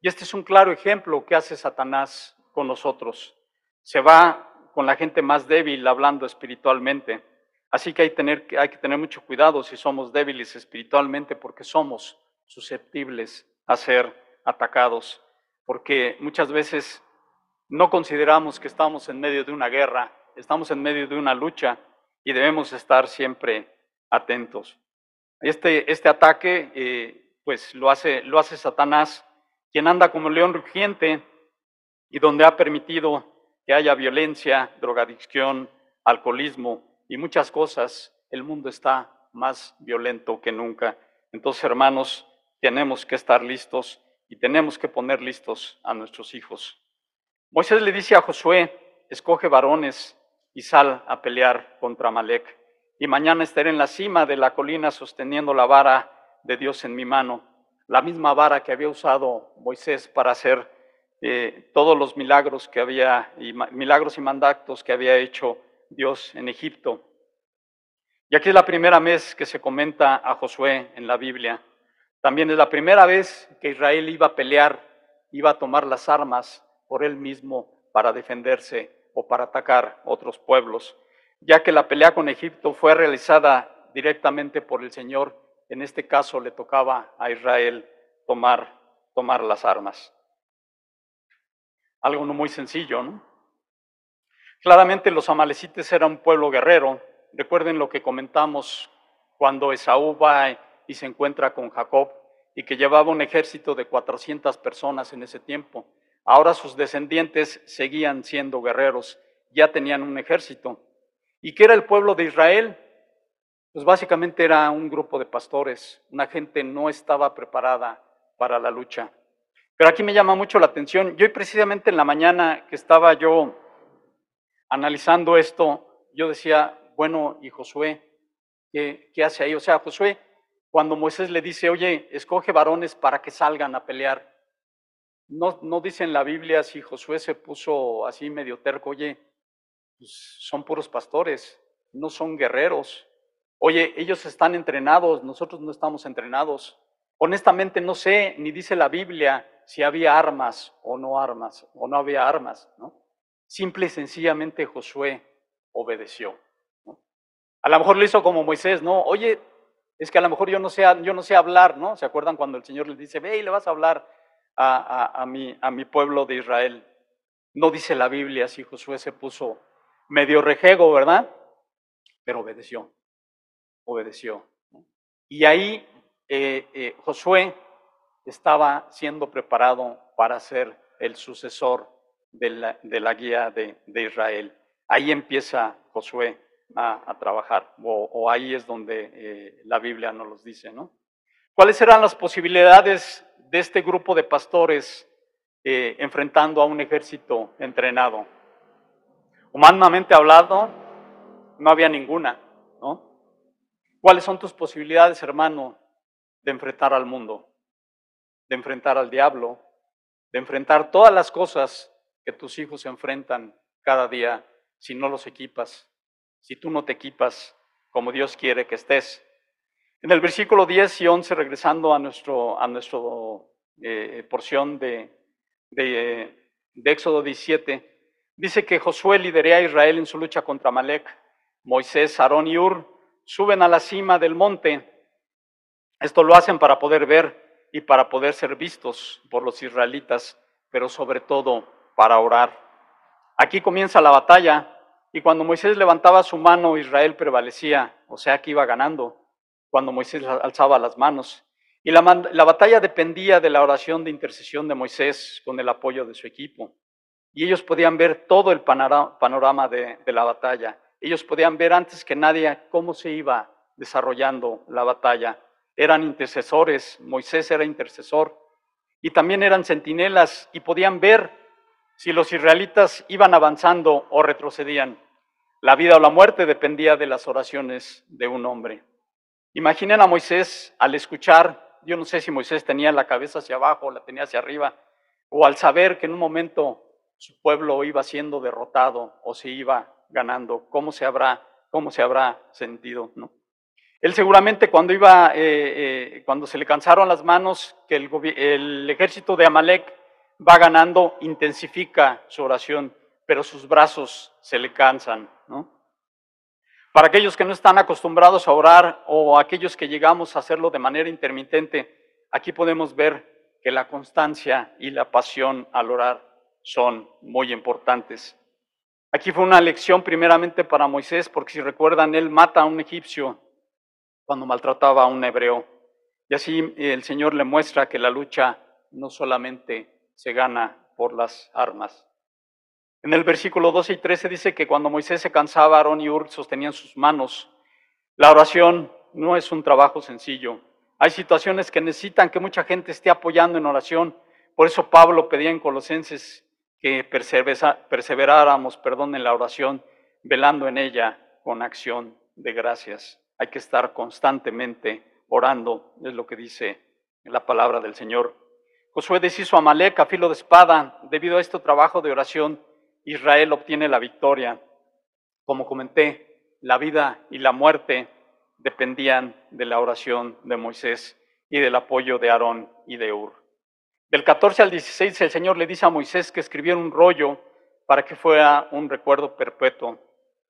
Y 0.00 0.08
este 0.08 0.24
es 0.24 0.32
un 0.32 0.42
claro 0.42 0.72
ejemplo 0.72 1.24
que 1.26 1.34
hace 1.34 1.56
Satanás 1.56 2.36
con 2.52 2.68
nosotros. 2.68 3.36
Se 3.84 4.00
va 4.00 4.70
con 4.72 4.86
la 4.86 4.96
gente 4.96 5.22
más 5.22 5.46
débil 5.46 5.86
hablando 5.86 6.26
espiritualmente. 6.26 7.22
Así 7.70 7.92
que 7.92 8.02
hay, 8.02 8.10
que 8.10 8.78
tener 8.78 8.98
mucho 8.98 9.20
cuidado 9.20 9.62
si 9.62 9.76
somos 9.76 10.12
débiles 10.12 10.56
espiritualmente 10.56 11.36
porque 11.36 11.64
somos 11.64 12.18
susceptibles 12.46 13.46
a 13.66 13.76
ser 13.76 14.12
atacados. 14.44 15.22
Porque 15.64 16.16
muchas 16.20 16.50
veces 16.50 17.02
no 17.68 17.90
consideramos 17.90 18.58
que 18.58 18.68
estamos 18.68 19.08
en 19.08 19.20
medio 19.20 19.44
de 19.44 19.52
una 19.52 19.68
guerra, 19.68 20.12
estamos 20.34 20.70
en 20.70 20.82
medio 20.82 21.06
de 21.06 21.16
una 21.16 21.34
lucha 21.34 21.78
y 22.24 22.32
debemos 22.32 22.72
estar 22.72 23.06
siempre 23.06 23.68
atentos. 24.10 24.78
Este, 25.40 25.90
este 25.90 26.08
ataque, 26.08 26.72
eh, 26.74 27.36
pues 27.44 27.74
lo 27.74 27.90
hace, 27.90 28.22
lo 28.22 28.38
hace 28.38 28.56
Satanás, 28.56 29.26
quien 29.70 29.88
anda 29.88 30.10
como 30.10 30.30
león 30.30 30.54
rugiente 30.54 31.22
y 32.08 32.18
donde 32.18 32.44
ha 32.46 32.56
permitido 32.56 33.33
que 33.66 33.74
haya 33.74 33.94
violencia, 33.94 34.70
drogadicción, 34.80 35.68
alcoholismo 36.04 36.82
y 37.08 37.16
muchas 37.16 37.50
cosas, 37.50 38.14
el 38.30 38.42
mundo 38.42 38.68
está 38.68 39.10
más 39.32 39.74
violento 39.78 40.40
que 40.40 40.52
nunca. 40.52 40.96
Entonces, 41.32 41.64
hermanos, 41.64 42.26
tenemos 42.60 43.04
que 43.04 43.14
estar 43.14 43.42
listos 43.42 44.00
y 44.28 44.36
tenemos 44.36 44.78
que 44.78 44.88
poner 44.88 45.20
listos 45.20 45.80
a 45.82 45.94
nuestros 45.94 46.34
hijos. 46.34 46.80
Moisés 47.50 47.82
le 47.82 47.92
dice 47.92 48.16
a 48.16 48.20
Josué, 48.20 49.04
escoge 49.08 49.48
varones 49.48 50.18
y 50.54 50.62
sal 50.62 51.04
a 51.06 51.20
pelear 51.22 51.78
contra 51.80 52.10
Malek. 52.10 52.58
Y 52.98 53.06
mañana 53.06 53.44
estaré 53.44 53.70
en 53.70 53.78
la 53.78 53.86
cima 53.86 54.26
de 54.26 54.36
la 54.36 54.54
colina 54.54 54.90
sosteniendo 54.90 55.52
la 55.52 55.66
vara 55.66 56.10
de 56.44 56.56
Dios 56.56 56.84
en 56.84 56.94
mi 56.94 57.04
mano, 57.04 57.42
la 57.86 58.02
misma 58.02 58.34
vara 58.34 58.62
que 58.62 58.72
había 58.72 58.88
usado 58.88 59.52
Moisés 59.58 60.08
para 60.08 60.32
hacer 60.32 60.70
eh, 61.20 61.70
todos 61.72 61.96
los 61.96 62.16
milagros 62.16 62.68
que 62.68 62.80
había, 62.80 63.32
y 63.38 63.52
milagros 63.52 64.18
y 64.18 64.20
mandatos 64.20 64.84
que 64.84 64.92
había 64.92 65.16
hecho 65.16 65.58
Dios 65.90 66.34
en 66.34 66.48
Egipto. 66.48 67.02
Y 68.28 68.36
aquí 68.36 68.48
es 68.48 68.54
la 68.54 68.64
primera 68.64 68.98
vez 68.98 69.34
que 69.34 69.46
se 69.46 69.60
comenta 69.60 70.16
a 70.16 70.34
Josué 70.34 70.90
en 70.96 71.06
la 71.06 71.16
Biblia. 71.16 71.62
También 72.20 72.50
es 72.50 72.56
la 72.56 72.68
primera 72.68 73.06
vez 73.06 73.48
que 73.60 73.70
Israel 73.70 74.08
iba 74.08 74.26
a 74.26 74.34
pelear, 74.34 74.80
iba 75.30 75.50
a 75.50 75.58
tomar 75.58 75.86
las 75.86 76.08
armas 76.08 76.64
por 76.88 77.04
él 77.04 77.16
mismo 77.16 77.88
para 77.92 78.12
defenderse 78.12 78.90
o 79.14 79.26
para 79.26 79.44
atacar 79.44 80.00
otros 80.04 80.38
pueblos, 80.38 80.96
ya 81.40 81.62
que 81.62 81.70
la 81.70 81.86
pelea 81.86 82.14
con 82.14 82.28
Egipto 82.28 82.72
fue 82.72 82.94
realizada 82.94 83.90
directamente 83.94 84.60
por 84.60 84.82
el 84.82 84.90
Señor, 84.90 85.36
en 85.68 85.82
este 85.82 86.06
caso 86.06 86.40
le 86.40 86.50
tocaba 86.50 87.14
a 87.18 87.30
Israel 87.30 87.88
tomar, 88.26 88.80
tomar 89.14 89.42
las 89.42 89.64
armas. 89.64 90.12
Algo 92.04 92.26
no 92.26 92.34
muy 92.34 92.50
sencillo, 92.50 93.02
¿no? 93.02 93.22
Claramente 94.60 95.10
los 95.10 95.30
amalecites 95.30 95.90
eran 95.90 96.10
un 96.10 96.18
pueblo 96.18 96.50
guerrero. 96.50 97.00
Recuerden 97.32 97.78
lo 97.78 97.88
que 97.88 98.02
comentamos 98.02 98.90
cuando 99.38 99.72
Esaú 99.72 100.14
va 100.18 100.50
y 100.86 100.92
se 100.92 101.06
encuentra 101.06 101.54
con 101.54 101.70
Jacob 101.70 102.12
y 102.54 102.64
que 102.64 102.76
llevaba 102.76 103.10
un 103.10 103.22
ejército 103.22 103.74
de 103.74 103.86
400 103.86 104.58
personas 104.58 105.14
en 105.14 105.22
ese 105.22 105.40
tiempo. 105.40 105.86
Ahora 106.26 106.52
sus 106.52 106.76
descendientes 106.76 107.62
seguían 107.64 108.22
siendo 108.22 108.60
guerreros, 108.60 109.18
ya 109.52 109.72
tenían 109.72 110.02
un 110.02 110.18
ejército. 110.18 110.78
¿Y 111.40 111.54
qué 111.54 111.64
era 111.64 111.72
el 111.72 111.84
pueblo 111.84 112.14
de 112.14 112.24
Israel? 112.24 112.76
Pues 113.72 113.82
básicamente 113.86 114.44
era 114.44 114.70
un 114.70 114.90
grupo 114.90 115.18
de 115.18 115.24
pastores, 115.24 116.02
una 116.10 116.26
gente 116.26 116.62
no 116.64 116.90
estaba 116.90 117.34
preparada 117.34 118.04
para 118.36 118.58
la 118.58 118.70
lucha. 118.70 119.10
Pero 119.76 119.90
aquí 119.90 120.02
me 120.02 120.14
llama 120.14 120.34
mucho 120.34 120.58
la 120.58 120.66
atención, 120.66 121.16
yo 121.16 121.32
precisamente 121.32 121.90
en 121.90 121.96
la 121.96 122.04
mañana 122.04 122.66
que 122.68 122.76
estaba 122.76 123.14
yo 123.14 123.58
analizando 124.68 125.36
esto, 125.36 126.08
yo 126.14 126.28
decía, 126.28 126.78
bueno, 126.96 127.38
¿y 127.42 127.50
Josué 127.50 128.02
qué, 128.72 129.10
qué 129.12 129.24
hace 129.24 129.44
ahí? 129.44 129.54
O 129.54 129.60
sea, 129.60 129.80
Josué, 129.80 130.18
cuando 130.70 130.96
Moisés 130.96 131.30
le 131.30 131.42
dice, 131.42 131.70
oye, 131.70 132.08
escoge 132.12 132.52
varones 132.52 132.94
para 132.94 133.20
que 133.20 133.32
salgan 133.32 133.74
a 133.74 133.84
pelear, 133.84 134.32
no, 135.28 135.58
no 135.62 135.80
dice 135.80 136.04
en 136.04 136.12
la 136.12 136.22
Biblia 136.22 136.62
si 136.62 136.80
Josué 136.80 137.18
se 137.18 137.34
puso 137.34 138.06
así 138.06 138.30
medio 138.30 138.60
terco, 138.60 138.90
oye, 138.90 139.18
pues 139.98 140.36
son 140.38 140.64
puros 140.64 140.88
pastores, 140.88 141.60
no 141.92 142.10
son 142.10 142.36
guerreros. 142.36 143.08
Oye, 143.58 143.94
ellos 143.96 144.24
están 144.26 144.54
entrenados, 144.54 145.24
nosotros 145.24 145.60
no 145.60 145.70
estamos 145.70 146.06
entrenados. 146.06 146.78
Honestamente 147.18 147.80
no 147.80 147.94
sé, 147.94 148.34
ni 148.38 148.52
dice 148.52 148.76
la 148.76 148.88
Biblia 148.88 149.48
si 149.66 149.82
había 149.82 150.18
armas 150.18 150.74
o 150.82 150.98
no 150.98 151.18
armas, 151.18 151.66
o 151.74 151.88
no 151.88 151.96
había 151.96 152.28
armas, 152.28 152.70
¿no? 152.78 153.00
Simple 153.46 153.86
y 153.86 153.88
sencillamente 153.90 154.66
Josué 154.66 155.22
obedeció. 155.72 156.38
A 157.62 157.68
lo 157.68 157.78
mejor 157.78 157.96
lo 157.96 158.04
hizo 158.04 158.22
como 158.22 158.44
Moisés, 158.44 158.82
¿no? 158.82 159.02
Oye, 159.02 159.40
es 159.98 160.10
que 160.10 160.18
a 160.18 160.20
lo 160.20 160.28
mejor 160.28 160.50
yo 160.50 160.58
no 160.58 160.68
sé, 160.68 160.84
yo 161.02 161.14
no 161.14 161.22
sé 161.22 161.36
hablar, 161.36 161.78
¿no? 161.78 161.96
¿Se 161.96 162.04
acuerdan 162.04 162.36
cuando 162.36 162.58
el 162.58 162.64
Señor 162.64 162.88
les 162.88 162.98
dice, 162.98 163.20
ve 163.20 163.38
y 163.38 163.42
le 163.42 163.50
vas 163.50 163.66
a 163.66 163.70
hablar? 163.70 164.06
a, 164.56 165.24
mi, 165.26 165.56
a 165.60 165.70
mi 165.70 165.84
pueblo 165.84 166.26
de 166.26 166.36
Israel. 166.36 166.84
No 167.54 167.70
dice 167.70 167.94
la 167.94 168.08
Biblia 168.08 168.48
si 168.48 168.62
Josué 168.62 168.98
se 168.98 169.12
puso 169.12 169.60
medio 170.08 170.42
rejego, 170.42 170.92
¿verdad? 170.92 171.30
Pero 172.24 172.40
obedeció, 172.40 172.92
obedeció. 173.84 174.46
Y 175.28 175.44
ahí 175.44 175.86
eh, 176.28 176.68
eh, 176.72 176.96
Josué 176.98 177.54
estaba 178.24 178.86
siendo 178.90 179.30
preparado 179.30 179.98
para 180.16 180.40
ser 180.40 180.76
el 180.98 181.16
sucesor 181.16 181.88
de 182.32 182.50
la, 182.50 182.78
de 182.82 183.00
la 183.00 183.14
guía 183.14 183.50
de, 183.50 183.76
de, 183.86 184.02
Israel. 184.02 184.56
Ahí 184.88 185.10
empieza 185.10 185.76
Josué 185.92 186.40
a, 186.74 187.16
trabajar, 187.20 187.74
o, 187.82 188.28
ahí 188.30 188.54
es 188.54 188.66
donde 188.66 189.10
eh, 189.14 189.60
la 189.64 189.78
Biblia 189.78 190.12
nos 190.12 190.26
los 190.26 190.42
dice, 190.42 190.72
¿no? 190.72 190.90
¿Cuáles 191.54 191.80
eran 191.80 192.00
las 192.00 192.16
posibilidades 192.16 193.24
de 193.50 193.60
este 193.60 193.82
grupo 193.82 194.14
de 194.14 194.24
pastores 194.24 195.08
eh, 195.66 195.96
enfrentando 195.98 196.60
a 196.60 196.66
un 196.66 196.78
ejército 196.82 197.54
entrenado. 197.58 198.26
Humanamente 199.50 200.14
hablado, 200.14 200.68
no 201.58 201.70
había 201.70 201.88
ninguna, 201.88 202.38
¿no? 202.82 203.00
¿Cuáles 203.98 204.24
son 204.24 204.38
tus 204.38 204.52
posibilidades, 204.52 205.22
hermano, 205.22 205.78
de 206.42 206.50
enfrentar 206.50 206.92
al 206.92 207.06
mundo, 207.06 207.48
de 208.48 208.56
enfrentar 208.56 208.98
al 208.98 209.10
diablo, 209.10 209.60
de 210.32 210.38
enfrentar 210.38 210.90
todas 210.90 211.12
las 211.12 211.30
cosas 211.30 211.90
que 212.24 212.32
tus 212.32 212.58
hijos 212.58 212.86
enfrentan 212.86 213.54
cada 213.82 214.08
día 214.08 214.44
si 214.78 214.94
no 214.94 215.08
los 215.08 215.26
equipas, 215.26 215.88
si 216.40 216.56
tú 216.56 216.70
no 216.70 216.84
te 216.84 216.92
equipas 216.92 217.56
como 217.90 218.12
Dios 218.12 218.36
quiere 218.36 218.66
que 218.66 218.74
estés? 218.74 219.24
En 220.02 220.10
el 220.10 220.20
versículo 220.20 220.66
10 220.66 221.00
y 221.00 221.06
11, 221.06 221.34
regresando 221.34 221.94
a 221.94 221.98
nuestro, 221.98 222.60
a 222.60 222.66
nuestro 222.66 223.54
eh, 223.80 224.26
porción 224.28 224.78
de, 224.78 225.10
de, 225.70 226.50
Éxodo 226.84 227.22
17, 227.22 227.98
dice 228.36 228.64
que 228.66 228.78
Josué 228.78 229.18
lideré 229.18 229.54
a 229.54 229.62
Israel 229.62 229.98
en 229.98 230.06
su 230.06 230.18
lucha 230.18 230.42
contra 230.42 230.70
Malek. 230.70 231.06
Moisés, 231.62 232.20
Aarón 232.20 232.46
y 232.46 232.58
Ur 232.58 232.86
suben 233.24 233.62
a 233.62 233.68
la 233.68 233.80
cima 233.80 234.18
del 234.18 234.34
monte. 234.34 234.90
Esto 235.98 236.22
lo 236.22 236.34
hacen 236.34 236.58
para 236.58 236.78
poder 236.78 237.06
ver 237.06 237.43
y 237.74 237.80
para 237.80 238.08
poder 238.08 238.32
ser 238.34 238.54
vistos 238.54 239.20
por 239.28 239.42
los 239.42 239.60
israelitas, 239.60 240.40
pero 240.70 240.88
sobre 240.88 241.18
todo 241.18 241.66
para 241.96 242.20
orar. 242.20 242.56
Aquí 243.36 243.60
comienza 243.60 244.00
la 244.00 244.12
batalla 244.12 244.78
y 245.12 245.20
cuando 245.20 245.42
Moisés 245.42 245.76
levantaba 245.76 246.22
su 246.22 246.38
mano, 246.38 246.78
Israel 246.78 247.16
prevalecía, 247.16 247.92
o 248.06 248.16
sea 248.16 248.40
que 248.40 248.52
iba 248.52 248.64
ganando 248.64 249.16
cuando 249.70 249.90
Moisés 249.90 250.24
alzaba 250.24 250.78
las 250.78 250.96
manos. 250.96 251.44
Y 251.82 251.90
la, 251.90 252.00
la, 252.30 252.44
batalla 252.44 252.78
dependía 252.78 253.40
de 253.40 253.50
la 253.50 253.60
oración 253.60 254.04
de 254.04 254.10
intercesión 254.10 254.68
de 254.68 254.76
Moisés 254.76 255.42
con 255.44 255.58
el 255.58 255.68
apoyo 255.68 256.04
de 256.04 256.14
su 256.14 256.28
equipo. 256.28 256.76
y 257.32 257.42
ellos 257.44 257.64
podían 257.64 257.98
ver 257.98 258.26
todo 258.28 258.52
el 258.52 258.60
panorama 258.60 259.66
de, 259.66 259.98
de 260.06 260.12
la 260.12 260.22
batalla. 260.22 260.78
Ellos 261.00 261.24
podían 261.24 261.58
ver 261.58 261.72
antes 261.72 262.04
que 262.04 262.14
nadie 262.14 262.56
cómo 262.70 262.94
se 262.94 263.10
iba 263.10 263.50
desarrollando 263.76 264.64
la 264.68 264.84
batalla. 264.84 265.40
Eran 265.76 266.02
intercesores, 266.02 266.98
Moisés 267.00 267.50
era 267.50 267.64
intercesor, 267.64 268.38
y 269.00 269.10
también 269.10 269.42
eran 269.42 269.64
centinelas 269.64 270.48
y 270.52 270.60
podían 270.60 271.00
ver 271.00 271.30
si 271.96 272.12
los 272.12 272.32
israelitas 272.32 273.04
iban 273.08 273.34
avanzando 273.34 274.06
o 274.10 274.22
retrocedían. 274.22 274.98
La 275.60 275.76
vida 275.76 275.96
o 275.96 276.00
la 276.00 276.10
muerte 276.10 276.46
dependía 276.46 276.96
de 276.96 277.06
las 277.06 277.26
oraciones 277.28 278.04
de 278.08 278.28
un 278.28 278.46
hombre. 278.46 278.82
Imaginen 279.52 280.00
a 280.00 280.06
Moisés 280.06 280.74
al 280.78 280.94
escuchar, 280.94 281.78
yo 281.82 281.96
no 281.96 282.04
sé 282.04 282.20
si 282.20 282.30
Moisés 282.30 282.64
tenía 282.64 282.92
la 282.92 283.06
cabeza 283.06 283.38
hacia 283.40 283.56
abajo 283.56 283.86
o 283.86 283.90
la 283.90 284.04
tenía 284.04 284.24
hacia 284.24 284.38
arriba, 284.38 284.74
o 285.28 285.46
al 285.46 285.56
saber 285.56 285.98
que 285.98 286.06
en 286.06 286.12
un 286.12 286.18
momento 286.18 286.82
su 287.18 287.40
pueblo 287.40 287.84
iba 287.84 288.02
siendo 288.02 288.40
derrotado 288.40 289.20
o 289.22 289.34
se 289.34 289.50
iba 289.50 289.94
ganando, 290.08 290.68
cómo 290.70 290.92
se 290.92 291.04
habrá, 291.04 291.46
cómo 291.70 291.90
se 291.90 292.02
habrá 292.02 292.40
sentido, 292.52 293.12
¿no? 293.16 293.32
Él 294.04 294.12
seguramente 294.12 294.68
cuando 294.68 294.92
iba, 294.92 295.32
eh, 295.34 295.38
eh, 296.16 296.22
cuando 296.26 296.46
se 296.46 296.58
le 296.58 296.66
cansaron 296.66 297.08
las 297.08 297.24
manos, 297.24 297.74
que 297.88 297.96
el, 297.96 298.90
ejército 298.90 299.34
de 299.34 299.46
Amalek 299.46 299.90
va 300.46 300.58
ganando, 300.58 301.16
intensifica 301.22 302.20
su 302.28 302.44
oración, 302.44 302.94
pero 303.24 303.42
sus 303.42 303.66
brazos 303.66 304.30
se 304.42 304.58
le 304.58 304.74
cansan. 304.74 305.26
Para 306.92 307.06
aquellos 307.06 307.34
que 307.34 307.46
no 307.46 307.54
están 307.54 307.78
acostumbrados 307.78 308.46
a 308.46 308.52
orar 308.52 309.02
o 309.06 309.38
aquellos 309.38 309.74
que 309.74 309.88
llegamos 309.88 310.36
a 310.36 310.40
hacerlo 310.40 310.68
de 310.68 310.80
manera 310.80 311.08
intermitente, 311.08 312.26
aquí 312.30 312.52
podemos 312.52 312.94
ver 312.94 313.56
que 313.62 313.70
la 313.70 313.88
constancia 313.88 314.74
y 314.78 314.90
la 314.90 315.10
pasión 315.10 315.66
al 315.72 315.90
orar 315.90 316.22
son 316.60 317.08
muy 317.22 317.54
importantes. 317.54 318.38
Aquí 319.12 319.32
fue 319.32 319.44
una 319.44 319.62
lección 319.62 320.02
primeramente 320.02 320.62
para 320.62 320.86
Moisés, 320.88 321.30
porque 321.30 321.54
si 321.54 321.62
recuerdan, 321.62 322.14
él 322.14 322.28
mata 322.28 322.60
a 322.60 322.66
un 322.66 322.78
egipcio 322.80 323.40
cuando 324.24 324.46
maltrataba 324.46 325.02
a 325.02 325.06
un 325.06 325.22
hebreo. 325.24 325.66
Y 326.28 326.34
así 326.34 326.74
el 326.76 327.02
Señor 327.02 327.34
le 327.34 327.44
muestra 327.44 327.88
que 327.88 327.98
la 327.98 328.10
lucha 328.10 328.58
no 328.90 329.10
solamente 329.10 330.10
se 330.14 330.32
gana 330.32 330.86
por 330.96 331.12
las 331.12 331.50
armas. 331.54 332.06
En 333.02 333.12
el 333.12 333.24
versículo 333.24 333.70
12 333.70 333.92
y 333.92 333.96
13 333.98 334.28
dice 334.28 334.54
que 334.54 334.66
cuando 334.66 334.88
Moisés 334.88 335.20
se 335.20 335.30
cansaba, 335.30 335.76
Aarón 335.76 336.00
y 336.00 336.08
Ur 336.08 336.28
sostenían 336.30 336.72
sus 336.72 336.96
manos. 336.96 337.50
La 338.16 338.30
oración 338.30 338.90
no 339.12 339.36
es 339.36 339.52
un 339.52 339.62
trabajo 339.62 340.00
sencillo. 340.00 340.60
Hay 340.98 341.10
situaciones 341.10 341.70
que 341.70 341.80
necesitan 341.80 342.30
que 342.30 342.40
mucha 342.40 342.64
gente 342.64 342.92
esté 342.92 343.10
apoyando 343.10 343.58
en 343.58 343.66
oración. 343.66 344.16
Por 344.56 344.66
eso 344.66 344.88
Pablo 344.88 345.28
pedía 345.28 345.50
en 345.50 345.60
Colosenses 345.60 346.48
que 346.80 347.04
perseveráramos 347.04 348.76
perdón, 348.78 349.14
en 349.14 349.24
la 349.24 349.34
oración, 349.34 349.84
velando 350.22 350.68
en 350.68 350.78
ella 350.78 351.18
con 351.42 351.62
acción 351.62 352.16
de 352.36 352.52
gracias. 352.52 353.20
Hay 353.38 353.48
que 353.48 353.58
estar 353.58 353.92
constantemente 353.92 355.02
orando, 355.28 355.94
es 356.04 356.14
lo 356.14 356.26
que 356.26 356.36
dice 356.36 356.80
la 357.24 357.46
palabra 357.46 357.80
del 357.80 357.94
Señor. 357.94 358.34
Josué 358.92 359.18
deshizo 359.18 359.56
a 359.56 359.58
Amalek 359.58 359.98
a 359.98 360.06
filo 360.06 360.28
de 360.28 360.34
espada. 360.34 360.98
Debido 361.10 361.38
a 361.38 361.40
este 361.40 361.58
trabajo 361.58 362.00
de 362.00 362.12
oración, 362.12 362.60
Israel 363.04 363.52
obtiene 363.52 363.88
la 363.88 363.98
victoria. 363.98 364.60
Como 365.44 365.66
comenté, 365.66 366.56
la 366.60 366.78
vida 366.78 367.26
y 367.30 367.38
la 367.38 367.52
muerte 367.52 368.08
dependían 368.58 369.34
de 369.50 369.64
la 369.64 369.80
oración 369.80 370.38
de 370.44 370.56
Moisés 370.56 371.18
y 371.50 371.60
del 371.60 371.74
apoyo 371.74 372.18
de 372.18 372.30
Aarón 372.30 372.70
y 372.86 372.96
de 372.96 373.12
Ur. 373.12 373.34
Del 374.10 374.24
14 374.24 374.62
al 374.62 374.70
16 374.70 375.20
el 375.22 375.30
Señor 375.30 375.58
le 375.58 375.66
dice 375.66 375.86
a 375.86 375.90
Moisés 375.90 376.30
que 376.30 376.40
escribiera 376.40 376.78
un 376.78 376.92
rollo 376.92 377.40
para 377.86 378.04
que 378.04 378.16
fuera 378.16 378.68
un 378.70 378.88
recuerdo 378.88 379.36
perpetuo, 379.36 379.98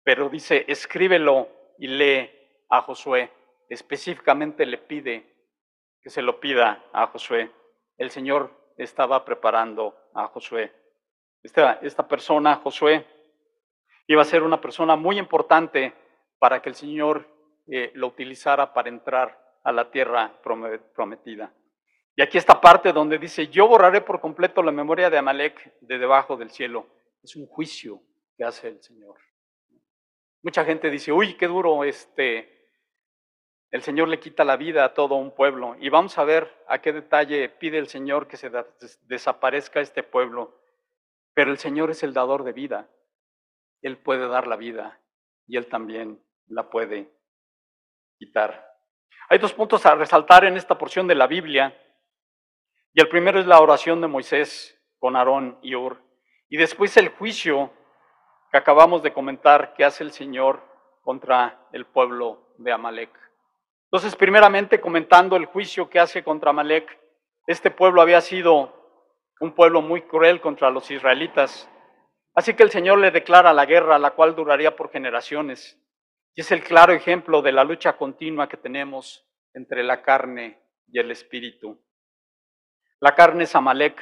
pero 0.04 0.28
dice, 0.28 0.64
escríbelo 0.68 1.48
y 1.78 1.88
lee 1.88 2.30
a 2.76 2.82
Josué, 2.82 3.30
específicamente 3.68 4.66
le 4.66 4.78
pide 4.78 5.34
que 6.02 6.10
se 6.10 6.22
lo 6.22 6.38
pida 6.40 6.84
a 6.92 7.06
Josué. 7.06 7.50
El 7.96 8.10
Señor 8.10 8.50
estaba 8.76 9.24
preparando 9.24 9.96
a 10.14 10.26
Josué. 10.26 10.72
Esta, 11.42 11.74
esta 11.82 12.06
persona, 12.06 12.56
Josué, 12.56 13.06
iba 14.06 14.22
a 14.22 14.26
ser 14.26 14.42
una 14.42 14.60
persona 14.60 14.96
muy 14.96 15.18
importante 15.18 15.94
para 16.38 16.60
que 16.60 16.68
el 16.68 16.74
Señor 16.74 17.26
eh, 17.66 17.90
lo 17.94 18.08
utilizara 18.08 18.74
para 18.74 18.88
entrar 18.88 19.40
a 19.62 19.72
la 19.72 19.90
tierra 19.90 20.38
prometida. 20.94 21.54
Y 22.16 22.22
aquí 22.22 22.38
esta 22.38 22.60
parte 22.60 22.92
donde 22.92 23.18
dice, 23.18 23.48
yo 23.48 23.66
borraré 23.66 24.00
por 24.02 24.20
completo 24.20 24.62
la 24.62 24.70
memoria 24.70 25.10
de 25.10 25.18
Amalek 25.18 25.74
de 25.80 25.98
debajo 25.98 26.36
del 26.36 26.50
cielo. 26.50 26.86
Es 27.22 27.34
un 27.34 27.46
juicio 27.46 28.02
que 28.36 28.44
hace 28.44 28.68
el 28.68 28.82
Señor. 28.82 29.16
Mucha 30.42 30.64
gente 30.64 30.90
dice, 30.90 31.10
uy, 31.10 31.34
qué 31.34 31.46
duro 31.46 31.82
este, 31.84 32.53
el 33.74 33.82
Señor 33.82 34.06
le 34.06 34.20
quita 34.20 34.44
la 34.44 34.56
vida 34.56 34.84
a 34.84 34.94
todo 34.94 35.16
un 35.16 35.32
pueblo. 35.32 35.74
Y 35.80 35.88
vamos 35.88 36.16
a 36.16 36.22
ver 36.22 36.48
a 36.68 36.80
qué 36.80 36.92
detalle 36.92 37.48
pide 37.48 37.76
el 37.76 37.88
Señor 37.88 38.28
que 38.28 38.36
se 38.36 38.48
desaparezca 39.08 39.80
este 39.80 40.04
pueblo. 40.04 40.60
Pero 41.34 41.50
el 41.50 41.58
Señor 41.58 41.90
es 41.90 42.04
el 42.04 42.14
dador 42.14 42.44
de 42.44 42.52
vida. 42.52 42.88
Él 43.82 43.96
puede 43.98 44.28
dar 44.28 44.46
la 44.46 44.54
vida 44.54 45.00
y 45.48 45.56
Él 45.56 45.66
también 45.66 46.22
la 46.46 46.70
puede 46.70 47.10
quitar. 48.16 48.64
Hay 49.28 49.38
dos 49.38 49.52
puntos 49.52 49.84
a 49.86 49.96
resaltar 49.96 50.44
en 50.44 50.56
esta 50.56 50.78
porción 50.78 51.08
de 51.08 51.16
la 51.16 51.26
Biblia. 51.26 51.76
Y 52.92 53.00
el 53.00 53.08
primero 53.08 53.40
es 53.40 53.46
la 53.46 53.60
oración 53.60 54.00
de 54.00 54.06
Moisés 54.06 54.80
con 55.00 55.16
Aarón 55.16 55.58
y 55.62 55.74
Ur. 55.74 56.00
Y 56.48 56.58
después 56.58 56.96
el 56.96 57.08
juicio 57.08 57.72
que 58.52 58.58
acabamos 58.58 59.02
de 59.02 59.12
comentar 59.12 59.74
que 59.74 59.84
hace 59.84 60.04
el 60.04 60.12
Señor 60.12 60.62
contra 61.02 61.66
el 61.72 61.86
pueblo 61.86 62.54
de 62.56 62.70
Amalek. 62.70 63.23
Entonces, 63.94 64.16
primeramente 64.16 64.80
comentando 64.80 65.36
el 65.36 65.44
juicio 65.44 65.88
que 65.88 66.00
hace 66.00 66.24
contra 66.24 66.52
Malek, 66.52 66.98
este 67.46 67.70
pueblo 67.70 68.02
había 68.02 68.20
sido 68.20 68.74
un 69.38 69.54
pueblo 69.54 69.82
muy 69.82 70.02
cruel 70.02 70.40
contra 70.40 70.68
los 70.68 70.90
israelitas. 70.90 71.70
Así 72.34 72.54
que 72.54 72.64
el 72.64 72.72
Señor 72.72 72.98
le 72.98 73.12
declara 73.12 73.52
la 73.52 73.66
guerra, 73.66 74.00
la 74.00 74.10
cual 74.10 74.34
duraría 74.34 74.74
por 74.74 74.90
generaciones. 74.90 75.80
Y 76.34 76.40
es 76.40 76.50
el 76.50 76.64
claro 76.64 76.92
ejemplo 76.92 77.40
de 77.40 77.52
la 77.52 77.62
lucha 77.62 77.96
continua 77.96 78.48
que 78.48 78.56
tenemos 78.56 79.24
entre 79.52 79.84
la 79.84 80.02
carne 80.02 80.58
y 80.88 80.98
el 80.98 81.12
espíritu. 81.12 81.80
La 82.98 83.14
carne 83.14 83.44
es 83.44 83.54
Amalek 83.54 83.96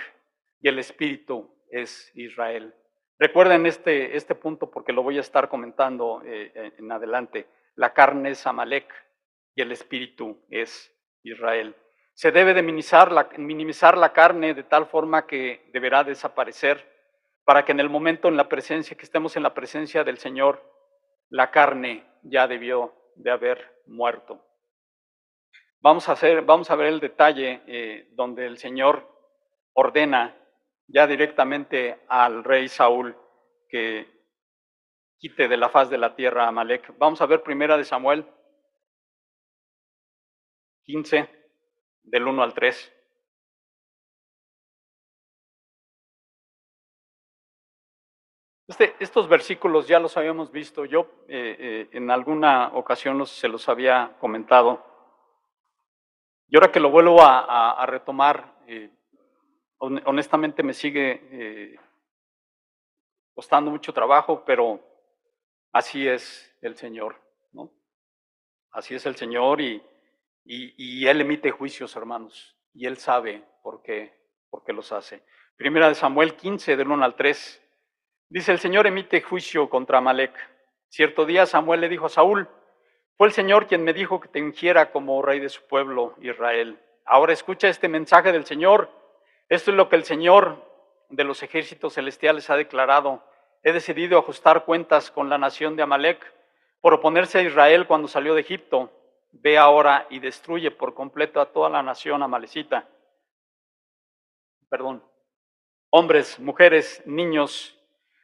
y 0.62 0.68
el 0.68 0.78
espíritu 0.78 1.54
es 1.70 2.10
Israel. 2.14 2.74
Recuerden 3.18 3.66
este, 3.66 4.16
este 4.16 4.34
punto 4.36 4.70
porque 4.70 4.94
lo 4.94 5.02
voy 5.02 5.18
a 5.18 5.20
estar 5.20 5.50
comentando 5.50 6.22
eh, 6.24 6.72
en 6.78 6.90
adelante. 6.90 7.46
La 7.74 7.92
carne 7.92 8.30
es 8.30 8.46
Amalek 8.46 8.90
y 9.54 9.62
el 9.62 9.72
espíritu 9.72 10.44
es 10.50 10.92
Israel. 11.22 11.74
Se 12.14 12.30
debe 12.30 12.54
de 12.54 12.62
minimizar 12.62 13.10
la, 13.10 13.28
minimizar 13.38 13.96
la 13.96 14.12
carne 14.12 14.54
de 14.54 14.64
tal 14.64 14.86
forma 14.86 15.26
que 15.26 15.68
deberá 15.72 16.04
desaparecer 16.04 16.90
para 17.44 17.64
que 17.64 17.72
en 17.72 17.80
el 17.80 17.88
momento 17.88 18.28
en 18.28 18.36
la 18.36 18.48
presencia, 18.48 18.96
que 18.96 19.04
estemos 19.04 19.36
en 19.36 19.42
la 19.42 19.54
presencia 19.54 20.04
del 20.04 20.18
Señor, 20.18 20.62
la 21.28 21.50
carne 21.50 22.04
ya 22.22 22.46
debió 22.46 22.94
de 23.16 23.30
haber 23.30 23.82
muerto. 23.86 24.44
Vamos 25.80 26.08
a, 26.08 26.12
hacer, 26.12 26.42
vamos 26.42 26.70
a 26.70 26.76
ver 26.76 26.88
el 26.88 27.00
detalle 27.00 27.62
eh, 27.66 28.08
donde 28.12 28.46
el 28.46 28.58
Señor 28.58 29.08
ordena 29.72 30.36
ya 30.86 31.06
directamente 31.06 32.04
al 32.08 32.44
rey 32.44 32.68
Saúl 32.68 33.16
que 33.68 34.06
quite 35.18 35.48
de 35.48 35.56
la 35.56 35.70
faz 35.70 35.90
de 35.90 35.98
la 35.98 36.14
tierra 36.14 36.44
a 36.44 36.48
Amalek. 36.48 36.94
Vamos 36.98 37.20
a 37.20 37.26
ver 37.26 37.42
primera 37.42 37.76
de 37.76 37.84
Samuel 37.84 38.26
15, 40.84 41.28
del 42.04 42.26
1 42.26 42.42
al 42.42 42.54
3. 42.54 42.92
Este, 48.72 48.94
estos 49.00 49.28
versículos 49.28 49.86
ya 49.86 49.98
los 49.98 50.16
habíamos 50.16 50.50
visto, 50.50 50.86
yo 50.86 51.24
eh, 51.28 51.56
eh, 51.58 51.88
en 51.92 52.10
alguna 52.10 52.68
ocasión 52.74 53.26
se 53.26 53.46
los 53.46 53.68
había 53.68 54.16
comentado. 54.18 54.82
Y 56.48 56.56
ahora 56.56 56.72
que 56.72 56.80
lo 56.80 56.90
vuelvo 56.90 57.18
a, 57.20 57.84
retomar, 57.86 58.56
eh, 58.66 58.90
honestamente 59.78 60.62
me 60.62 60.72
sigue 60.72 61.78
costando 63.34 63.70
mucho 63.70 63.92
trabajo, 63.92 64.42
pero 64.44 64.80
así 65.72 66.08
es 66.08 66.56
el 66.62 66.76
Señor. 66.76 67.20
Así 68.70 68.94
es 68.94 69.04
el 69.04 69.16
Señor 69.16 69.60
y, 70.44 71.06
Él 71.06 71.20
emite 71.20 71.50
juicios, 71.50 71.94
hermanos, 71.96 72.56
y 72.74 72.86
Él 72.86 72.96
sabe 72.96 73.44
por 73.62 73.82
qué, 73.82 74.12
por 74.50 74.64
qué 74.64 74.72
los 74.72 74.92
hace. 74.92 75.22
Primera 75.56 75.88
de 75.88 75.94
Samuel 75.94 76.34
15, 76.34 76.76
del 76.76 76.88
1 76.88 77.04
al 77.04 77.14
3. 77.14 77.62
Dice, 78.28 78.52
el 78.52 78.58
Señor 78.58 78.86
emite 78.86 79.20
juicio 79.20 79.68
contra 79.68 79.98
Amalek. 79.98 80.32
Cierto 80.88 81.24
día 81.24 81.46
Samuel 81.46 81.80
le 81.80 81.88
dijo 81.88 82.06
a 82.06 82.10
Saúl, 82.10 82.48
fue 83.16 83.28
el 83.28 83.32
Señor 83.32 83.66
quien 83.66 83.84
me 83.84 83.92
dijo 83.92 84.20
que 84.20 84.28
te 84.28 84.42
ungiera 84.42 84.90
como 84.90 85.22
rey 85.22 85.38
de 85.38 85.48
su 85.48 85.62
pueblo, 85.66 86.16
Israel. 86.20 86.80
Ahora 87.04 87.32
escucha 87.32 87.68
este 87.68 87.88
mensaje 87.88 88.32
del 88.32 88.46
Señor. 88.46 88.90
Esto 89.48 89.70
es 89.70 89.76
lo 89.76 89.88
que 89.88 89.96
el 89.96 90.04
Señor 90.04 90.64
de 91.08 91.24
los 91.24 91.42
ejércitos 91.42 91.94
celestiales 91.94 92.48
ha 92.50 92.56
declarado, 92.56 93.22
he 93.62 93.72
decidido 93.72 94.18
ajustar 94.18 94.64
cuentas 94.64 95.10
con 95.10 95.28
la 95.28 95.38
nación 95.38 95.76
de 95.76 95.82
Amalek 95.82 96.32
por 96.80 96.94
oponerse 96.94 97.38
a 97.38 97.42
Israel 97.42 97.86
cuando 97.86 98.08
salió 98.08 98.34
de 98.34 98.40
Egipto. 98.40 98.90
Ve 99.32 99.58
ahora 99.58 100.06
y 100.10 100.18
destruye 100.18 100.70
por 100.70 100.94
completo 100.94 101.40
a 101.40 101.52
toda 101.52 101.68
la 101.68 101.82
nación 101.82 102.22
amalecita. 102.22 102.88
Perdón. 104.68 105.02
Hombres, 105.90 106.38
mujeres, 106.38 107.02
niños, 107.04 107.78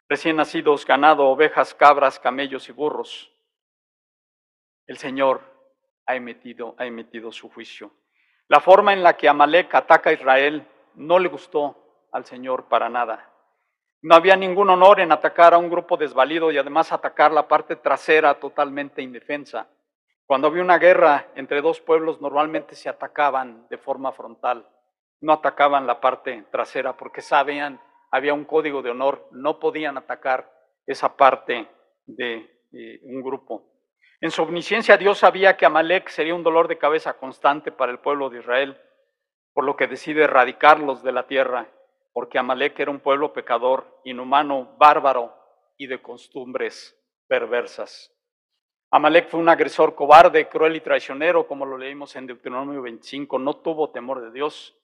recién 0.08 0.36
nacidos, 0.36 0.86
ganado, 0.86 1.26
ovejas, 1.26 1.74
cabras, 1.74 2.18
camellos 2.18 2.68
y 2.68 2.72
burros. 2.72 3.30
El 4.86 4.96
Señor 4.96 5.42
ha 6.06 6.16
emitido, 6.16 6.74
ha 6.78 6.86
emitido 6.86 7.30
su 7.32 7.50
juicio. 7.50 7.90
La 8.48 8.60
forma 8.60 8.94
en 8.94 9.02
la 9.02 9.16
que 9.16 9.28
Amalek 9.28 9.74
ataca 9.74 10.08
a 10.08 10.14
Israel 10.14 10.66
no 10.94 11.18
le 11.18 11.28
gustó 11.28 12.08
al 12.12 12.24
Señor 12.24 12.68
para 12.68 12.88
nada. 12.88 13.30
No 14.00 14.14
había 14.14 14.36
ningún 14.36 14.70
honor 14.70 15.00
en 15.00 15.12
atacar 15.12 15.52
a 15.52 15.58
un 15.58 15.68
grupo 15.68 15.96
desvalido 15.96 16.50
y 16.50 16.58
además 16.58 16.92
atacar 16.92 17.32
la 17.32 17.48
parte 17.48 17.76
trasera 17.76 18.38
totalmente 18.38 19.02
indefensa. 19.02 19.68
Cuando 20.28 20.46
había 20.46 20.62
una 20.62 20.78
guerra 20.78 21.26
entre 21.34 21.60
dos 21.60 21.80
pueblos, 21.80 22.20
normalmente 22.20 22.76
se 22.76 22.88
atacaban 22.88 23.66
de 23.68 23.78
forma 23.78 24.12
frontal, 24.12 24.68
no 25.20 25.32
atacaban 25.32 25.88
la 25.88 26.00
parte 26.00 26.44
trasera 26.52 26.96
porque 26.96 27.20
sabían, 27.20 27.80
había 28.12 28.34
un 28.34 28.44
código 28.44 28.82
de 28.82 28.90
honor, 28.90 29.26
no 29.32 29.58
podían 29.58 29.98
atacar 29.98 30.48
esa 30.86 31.16
parte 31.16 31.66
de 32.06 32.36
eh, 32.72 33.00
un 33.02 33.22
grupo. 33.22 33.72
En 34.20 34.30
su 34.30 34.42
omnisciencia 34.42 34.96
Dios 34.96 35.18
sabía 35.18 35.56
que 35.56 35.66
Amalek 35.66 36.08
sería 36.10 36.36
un 36.36 36.44
dolor 36.44 36.68
de 36.68 36.78
cabeza 36.78 37.14
constante 37.14 37.72
para 37.72 37.90
el 37.90 37.98
pueblo 37.98 38.30
de 38.30 38.38
Israel, 38.38 38.80
por 39.52 39.64
lo 39.64 39.74
que 39.74 39.88
decide 39.88 40.22
erradicarlos 40.22 41.02
de 41.02 41.12
la 41.12 41.26
tierra 41.26 41.68
porque 42.18 42.36
Amalek 42.36 42.80
era 42.80 42.90
un 42.90 42.98
pueblo 42.98 43.32
pecador, 43.32 44.00
inhumano, 44.02 44.74
bárbaro 44.76 45.32
y 45.76 45.86
de 45.86 46.02
costumbres 46.02 47.00
perversas. 47.28 48.12
Amalek 48.90 49.28
fue 49.28 49.40
un 49.40 49.48
agresor 49.48 49.94
cobarde, 49.94 50.48
cruel 50.48 50.76
y 50.76 50.80
traicionero, 50.80 51.46
como 51.46 51.66
lo 51.66 51.76
leímos 51.76 52.16
en 52.16 52.26
Deuteronomio 52.26 52.80
25, 52.82 53.38
no 53.38 53.56
tuvo 53.56 53.90
temor 53.90 54.20
de 54.22 54.30
Dios. 54.30 54.76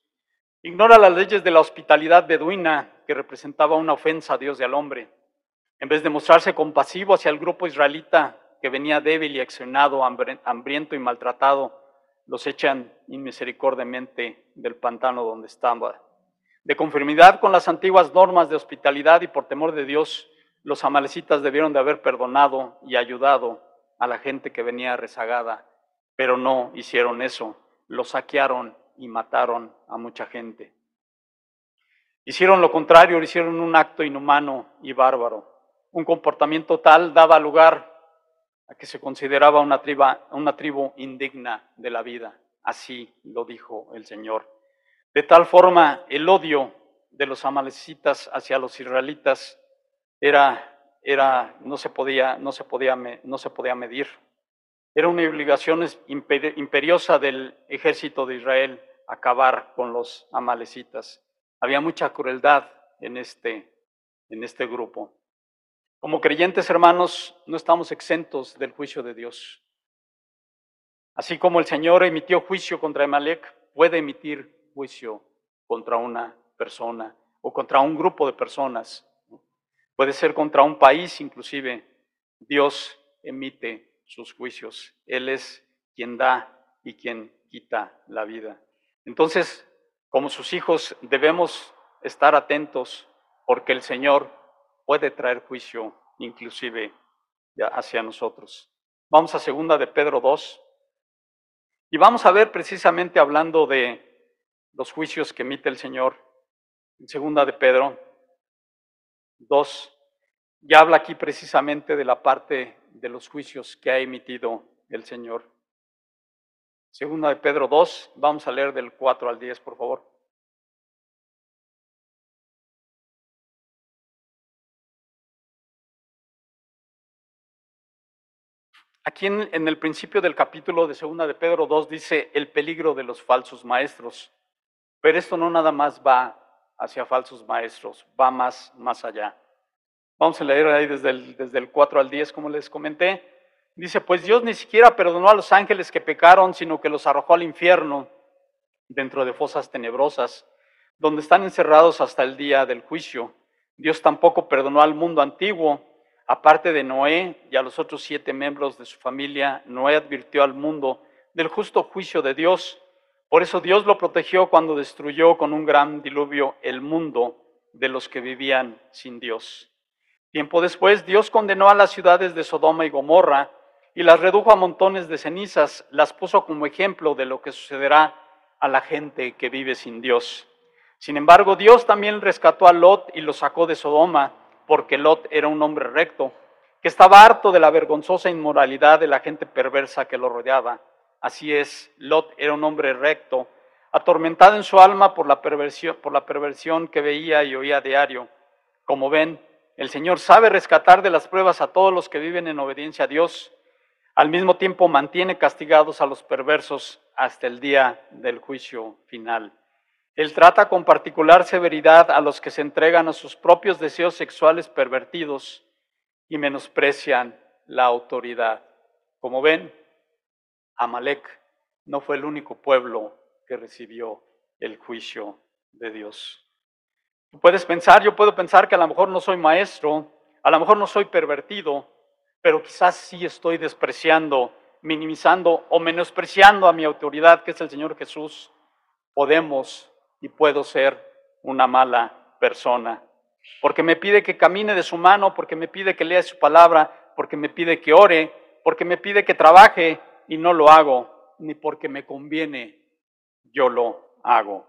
Ignora 0.61 0.97
las 0.97 1.13
leyes 1.13 1.43
de 1.43 1.51
la 1.51 1.59
hospitalidad 1.59 2.27
beduina, 2.27 2.91
que 3.07 3.13
representaba 3.13 3.75
una 3.75 3.93
ofensa 3.93 4.35
a 4.35 4.37
Dios 4.37 4.59
y 4.59 4.63
al 4.63 4.73
hombre. 4.73 5.09
En 5.79 5.89
vez 5.89 6.03
de 6.03 6.09
mostrarse 6.09 6.53
compasivo 6.53 7.13
hacia 7.13 7.29
el 7.29 7.39
grupo 7.39 7.67
israelita 7.67 8.37
que 8.61 8.69
venía 8.69 9.01
débil 9.01 9.35
y 9.35 9.39
accionado, 9.39 10.03
hambriento 10.03 10.95
y 10.95 10.99
maltratado, 10.99 11.81
los 12.27 12.45
echan 12.47 12.93
inmisericordiamente 13.07 14.45
del 14.55 14.75
pantano 14.75 15.23
donde 15.23 15.47
estaba 15.47 16.01
de 16.65 16.75
conformidad 16.75 17.39
con 17.39 17.51
las 17.51 17.67
antiguas 17.67 18.11
normas 18.13 18.49
de 18.49 18.55
hospitalidad 18.55 19.21
y 19.21 19.27
por 19.27 19.47
temor 19.47 19.73
de 19.73 19.85
Dios, 19.85 20.27
los 20.63 20.83
amalecitas 20.83 21.43
debieron 21.43 21.73
de 21.73 21.79
haber 21.79 22.01
perdonado 22.01 22.79
y 22.87 22.95
ayudado 22.95 23.61
a 23.99 24.07
la 24.07 24.19
gente 24.19 24.51
que 24.51 24.63
venía 24.63 24.97
rezagada, 24.97 25.65
pero 26.15 26.37
no 26.37 26.71
hicieron 26.73 27.21
eso, 27.21 27.57
los 27.87 28.09
saquearon 28.09 28.77
y 28.97 29.07
mataron 29.07 29.73
a 29.87 29.97
mucha 29.97 30.25
gente. 30.25 30.73
Hicieron 32.25 32.59
lo 32.59 32.71
contrario, 32.71 33.21
hicieron 33.21 33.59
un 33.59 33.75
acto 33.75 34.03
inhumano 34.03 34.67
y 34.81 34.93
bárbaro. 34.93 35.51
Un 35.91 36.03
comportamiento 36.03 36.79
tal 36.79 37.13
daba 37.13 37.39
lugar 37.39 37.93
a 38.67 38.75
que 38.75 38.87
se 38.87 38.99
consideraba 38.99 39.61
una, 39.61 39.81
una 40.31 40.55
tribu 40.55 40.91
indigna 40.97 41.71
de 41.77 41.89
la 41.91 42.01
vida. 42.01 42.39
Así 42.63 43.13
lo 43.23 43.45
dijo 43.45 43.91
el 43.93 44.05
Señor. 44.05 44.49
De 45.13 45.23
tal 45.23 45.45
forma, 45.45 46.03
el 46.09 46.27
odio 46.27 46.73
de 47.11 47.25
los 47.27 47.45
amalecitas 47.45 48.29
hacia 48.33 48.57
los 48.57 48.79
israelitas 48.79 49.59
era, 50.19 50.74
era, 51.05 51.55
no, 51.61 51.77
se 51.77 51.89
podía, 51.89 52.37
no, 52.37 52.51
se 52.51 52.63
podía, 52.63 52.95
no 52.95 53.37
se 53.37 53.49
podía 53.51 53.75
medir. 53.75 54.07
Era 54.95 55.07
una 55.07 55.29
obligación 55.29 55.85
imperiosa 56.07 57.19
del 57.19 57.55
ejército 57.69 58.25
de 58.25 58.35
Israel 58.35 58.81
acabar 59.07 59.73
con 59.75 59.93
los 59.93 60.27
amalecitas. 60.31 61.21
Había 61.59 61.79
mucha 61.79 62.11
crueldad 62.11 62.71
en 62.99 63.17
este, 63.17 63.71
en 64.29 64.43
este 64.43 64.65
grupo. 64.65 65.13
Como 65.99 66.19
creyentes 66.21 66.69
hermanos, 66.71 67.37
no 67.45 67.55
estamos 67.55 67.91
exentos 67.91 68.57
del 68.57 68.71
juicio 68.71 69.03
de 69.03 69.13
Dios. 69.13 69.61
Así 71.13 71.37
como 71.37 71.59
el 71.59 71.65
Señor 71.65 72.03
emitió 72.03 72.41
juicio 72.41 72.79
contra 72.79 73.03
Amalek, 73.03 73.53
puede 73.73 73.99
emitir 73.99 74.71
juicio 74.73 75.21
contra 75.67 75.97
una 75.97 76.35
persona 76.57 77.15
o 77.41 77.53
contra 77.53 77.79
un 77.79 77.95
grupo 77.95 78.25
de 78.25 78.33
personas. 78.33 79.07
Puede 79.95 80.13
ser 80.13 80.33
contra 80.33 80.63
un 80.63 80.77
país 80.77 81.21
inclusive. 81.21 81.85
Dios 82.39 82.99
emite 83.23 84.01
sus 84.05 84.33
juicios. 84.33 84.93
Él 85.05 85.29
es 85.29 85.65
quien 85.95 86.17
da 86.17 86.51
y 86.83 86.95
quien 86.95 87.33
quita 87.49 87.97
la 88.07 88.25
vida. 88.25 88.61
Entonces, 89.05 89.67
como 90.09 90.29
sus 90.29 90.53
hijos, 90.53 90.95
debemos 91.01 91.73
estar 92.01 92.35
atentos 92.35 93.07
porque 93.45 93.71
el 93.71 93.81
Señor 93.81 94.31
puede 94.85 95.11
traer 95.11 95.41
juicio 95.41 95.95
inclusive 96.19 96.93
hacia 97.71 98.03
nosotros. 98.03 98.71
Vamos 99.09 99.33
a 99.35 99.39
segunda 99.39 99.77
de 99.77 99.87
Pedro 99.87 100.19
2 100.19 100.61
y 101.91 101.97
vamos 101.97 102.25
a 102.25 102.31
ver 102.31 102.51
precisamente 102.51 103.19
hablando 103.19 103.65
de 103.65 104.01
los 104.73 104.91
juicios 104.91 105.31
que 105.31 105.43
emite 105.43 105.69
el 105.69 105.77
Señor. 105.77 106.17
En 106.99 107.07
segunda 107.07 107.45
de 107.45 107.53
Pedro 107.53 107.99
2, 109.39 109.97
ya 110.61 110.79
habla 110.79 110.97
aquí 110.97 111.15
precisamente 111.15 111.95
de 111.95 112.05
la 112.05 112.21
parte 112.21 112.77
de 112.91 113.09
los 113.09 113.27
juicios 113.27 113.75
que 113.77 113.91
ha 113.91 113.99
emitido 113.99 114.63
el 114.89 115.03
Señor. 115.03 115.43
Segunda 116.91 117.29
de 117.29 117.35
Pedro 117.35 117.67
2, 117.67 118.11
vamos 118.15 118.47
a 118.47 118.51
leer 118.51 118.73
del 118.73 118.93
4 118.93 119.29
al 119.29 119.37
10, 119.39 119.59
por 119.59 119.77
favor. 119.77 120.15
Aquí 129.07 129.27
en, 129.27 129.67
el 129.67 129.77
principio 129.77 130.19
del 130.19 130.33
capítulo 130.33 130.87
de 130.87 130.95
Segunda 130.95 131.27
de 131.27 131.35
Pedro 131.35 131.67
2 131.67 131.87
dice 131.87 132.31
el 132.33 132.47
peligro 132.47 132.95
de 132.95 133.03
los 133.03 133.21
falsos 133.21 133.63
maestros. 133.63 134.31
Pero 134.99 135.19
esto 135.19 135.37
no 135.37 135.51
nada 135.51 135.71
más 135.71 136.01
va 136.01 136.44
hacia 136.77 137.05
falsos 137.05 137.45
maestros, 137.47 138.05
va 138.19 138.31
más, 138.31 138.73
más 138.77 139.03
allá. 139.05 139.35
Vamos 140.17 140.39
a 140.39 140.43
leer 140.43 140.67
ahí 140.67 140.87
desde 140.87 141.09
el, 141.09 141.35
desde 141.35 141.57
el 141.57 141.69
4 141.69 141.99
al 141.99 142.09
10, 142.09 142.31
como 142.31 142.49
les 142.49 142.69
comenté. 142.69 143.23
Dice, 143.75 143.99
pues 143.99 144.23
Dios 144.23 144.43
ni 144.43 144.53
siquiera 144.53 144.95
perdonó 144.95 145.27
a 145.27 145.35
los 145.35 145.51
ángeles 145.51 145.91
que 145.91 145.99
pecaron, 145.99 146.53
sino 146.53 146.79
que 146.79 146.89
los 146.89 147.05
arrojó 147.07 147.33
al 147.33 147.43
infierno, 147.43 148.07
dentro 148.87 149.25
de 149.25 149.33
fosas 149.33 149.69
tenebrosas, 149.69 150.45
donde 150.97 151.21
están 151.21 151.43
encerrados 151.43 151.99
hasta 152.01 152.23
el 152.23 152.37
día 152.37 152.65
del 152.65 152.81
juicio. 152.81 153.33
Dios 153.77 154.01
tampoco 154.01 154.47
perdonó 154.47 154.81
al 154.81 154.93
mundo 154.93 155.21
antiguo, 155.21 155.81
aparte 156.27 156.71
de 156.71 156.83
Noé 156.83 157.47
y 157.51 157.55
a 157.55 157.61
los 157.61 157.77
otros 157.79 158.03
siete 158.03 158.31
miembros 158.31 158.77
de 158.77 158.85
su 158.85 158.97
familia. 158.99 159.61
Noé 159.65 159.95
advirtió 159.95 160.43
al 160.43 160.53
mundo 160.53 161.01
del 161.33 161.49
justo 161.49 161.83
juicio 161.83 162.21
de 162.21 162.33
Dios 162.33 162.81
por 163.29 163.43
eso 163.43 163.59
Dios 163.59 163.85
lo 163.85 163.97
protegió 163.97 164.49
cuando 164.49 164.75
destruyó 164.75 165.37
con 165.37 165.53
un 165.53 165.65
gran 165.65 166.01
diluvio 166.01 166.55
el 166.61 166.81
mundo 166.81 167.37
de 167.73 167.89
los 167.89 168.07
que 168.07 168.21
vivían 168.21 168.79
sin 168.91 169.19
Dios. 169.19 169.71
Tiempo 170.31 170.61
después, 170.61 171.05
Dios 171.05 171.29
condenó 171.29 171.69
a 171.69 171.75
las 171.75 171.91
ciudades 171.91 172.35
de 172.35 172.43
Sodoma 172.43 172.85
y 172.85 172.89
Gomorra 172.89 173.51
y 173.93 174.03
las 174.03 174.19
redujo 174.19 174.51
a 174.51 174.57
montones 174.57 175.07
de 175.07 175.17
cenizas, 175.17 175.85
las 175.91 176.13
puso 176.13 176.45
como 176.45 176.65
ejemplo 176.65 177.15
de 177.15 177.25
lo 177.25 177.41
que 177.41 177.51
sucederá 177.51 178.13
a 178.59 178.67
la 178.67 178.81
gente 178.81 179.33
que 179.33 179.49
vive 179.49 179.75
sin 179.75 180.01
Dios. 180.01 180.47
Sin 180.97 181.17
embargo, 181.17 181.55
Dios 181.55 181.85
también 181.85 182.21
rescató 182.21 182.67
a 182.67 182.73
Lot 182.73 183.09
y 183.13 183.21
lo 183.21 183.31
sacó 183.31 183.67
de 183.67 183.75
Sodoma, 183.75 184.33
porque 184.67 184.97
Lot 184.97 185.27
era 185.31 185.47
un 185.47 185.61
hombre 185.61 185.89
recto, 185.89 186.33
que 186.81 186.87
estaba 186.87 187.23
harto 187.23 187.51
de 187.51 187.59
la 187.59 187.69
vergonzosa 187.69 188.29
inmoralidad 188.29 188.99
de 188.99 189.07
la 189.07 189.19
gente 189.19 189.45
perversa 189.45 190.05
que 190.05 190.17
lo 190.17 190.29
rodeaba. 190.29 190.81
Así 191.21 191.53
es, 191.53 191.91
Lot 191.97 192.33
era 192.37 192.53
un 192.53 192.63
hombre 192.63 192.93
recto, 192.93 193.47
atormentado 193.91 194.55
en 194.55 194.63
su 194.63 194.79
alma 194.79 195.13
por 195.13 195.27
la 195.27 195.41
perversión, 195.41 195.95
por 196.01 196.13
la 196.13 196.25
que 196.91 197.01
veía 197.01 197.43
y 197.43 197.55
oía 197.55 197.81
diario. 197.81 198.27
Como 198.83 199.09
ven, 199.09 199.39
el 199.77 199.89
Señor 199.89 200.19
sabe 200.19 200.49
rescatar 200.49 201.01
de 201.01 201.09
las 201.09 201.27
pruebas 201.27 201.61
a 201.61 201.67
todos 201.67 201.93
los 201.93 202.07
que 202.07 202.19
viven 202.19 202.47
en 202.47 202.59
obediencia 202.59 203.05
a 203.05 203.07
Dios. 203.07 203.53
Al 204.15 204.29
mismo 204.29 204.57
tiempo 204.57 204.87
mantiene 204.87 205.37
castigados 205.37 205.99
a 206.01 206.05
los 206.05 206.23
perversos 206.23 207.01
hasta 207.15 207.47
el 207.47 207.59
día 207.59 208.01
del 208.11 208.39
juicio 208.39 208.97
final. 209.07 209.51
Él 210.15 210.33
trata 210.33 210.69
con 210.69 210.85
particular 210.85 211.43
severidad 211.43 212.09
a 212.09 212.21
los 212.21 212.39
que 212.39 212.51
se 212.51 212.61
entregan 212.61 213.09
a 213.09 213.13
sus 213.13 213.35
propios 213.35 213.79
deseos 213.79 214.15
sexuales 214.15 214.69
pervertidos 214.69 215.65
y 216.29 216.37
menosprecian 216.37 217.37
la 217.65 217.83
autoridad. 217.83 218.63
Como 219.19 219.41
ven, 219.41 219.73
Amalek 220.77 221.27
no 221.85 222.01
fue 222.01 222.17
el 222.17 222.25
único 222.25 222.55
pueblo 222.55 223.17
que 223.47 223.57
recibió 223.57 224.23
el 224.59 224.77
juicio 224.77 225.39
de 225.73 225.91
Dios. 225.91 226.41
puedes 227.41 227.65
pensar, 227.65 228.01
yo 228.01 228.15
puedo 228.15 228.33
pensar 228.33 228.67
que 228.67 228.75
a 228.75 228.77
lo 228.77 228.87
mejor 228.87 229.09
no 229.09 229.19
soy 229.19 229.37
maestro, 229.37 230.11
a 230.41 230.51
lo 230.51 230.59
mejor 230.59 230.77
no 230.77 230.87
soy 230.87 231.05
pervertido, 231.05 231.87
pero 232.41 232.61
quizás 232.61 232.95
sí 232.95 233.25
estoy 233.25 233.57
despreciando, 233.57 234.53
minimizando 234.81 235.65
o 235.69 235.79
menospreciando 235.79 236.67
a 236.67 236.73
mi 236.73 236.85
autoridad, 236.85 237.43
que 237.43 237.51
es 237.51 237.61
el 237.61 237.69
Señor 237.69 237.97
Jesús. 237.97 238.51
Podemos 239.13 239.91
y 240.21 240.29
puedo 240.29 240.63
ser 240.63 241.03
una 241.41 241.67
mala 241.67 242.37
persona, 242.39 243.03
porque 243.61 243.83
me 243.83 243.95
pide 243.95 244.23
que 244.23 244.37
camine 244.37 244.73
de 244.73 244.83
su 244.83 244.97
mano, 244.97 245.33
porque 245.33 245.55
me 245.55 245.67
pide 245.67 245.95
que 245.95 246.05
lea 246.05 246.23
su 246.23 246.37
palabra, 246.39 247.13
porque 247.15 247.37
me 247.37 247.49
pide 247.49 247.81
que 247.81 247.93
ore, 247.93 248.31
porque 248.63 248.85
me 248.85 248.97
pide 248.97 249.25
que 249.25 249.33
trabaje 249.33 249.99
y 250.27 250.37
no 250.37 250.53
lo 250.53 250.69
hago, 250.69 251.35
ni 251.39 251.53
porque 251.53 251.89
me 251.89 252.05
conviene, 252.05 252.81
yo 253.43 253.69
lo 253.69 254.15
hago. 254.23 254.67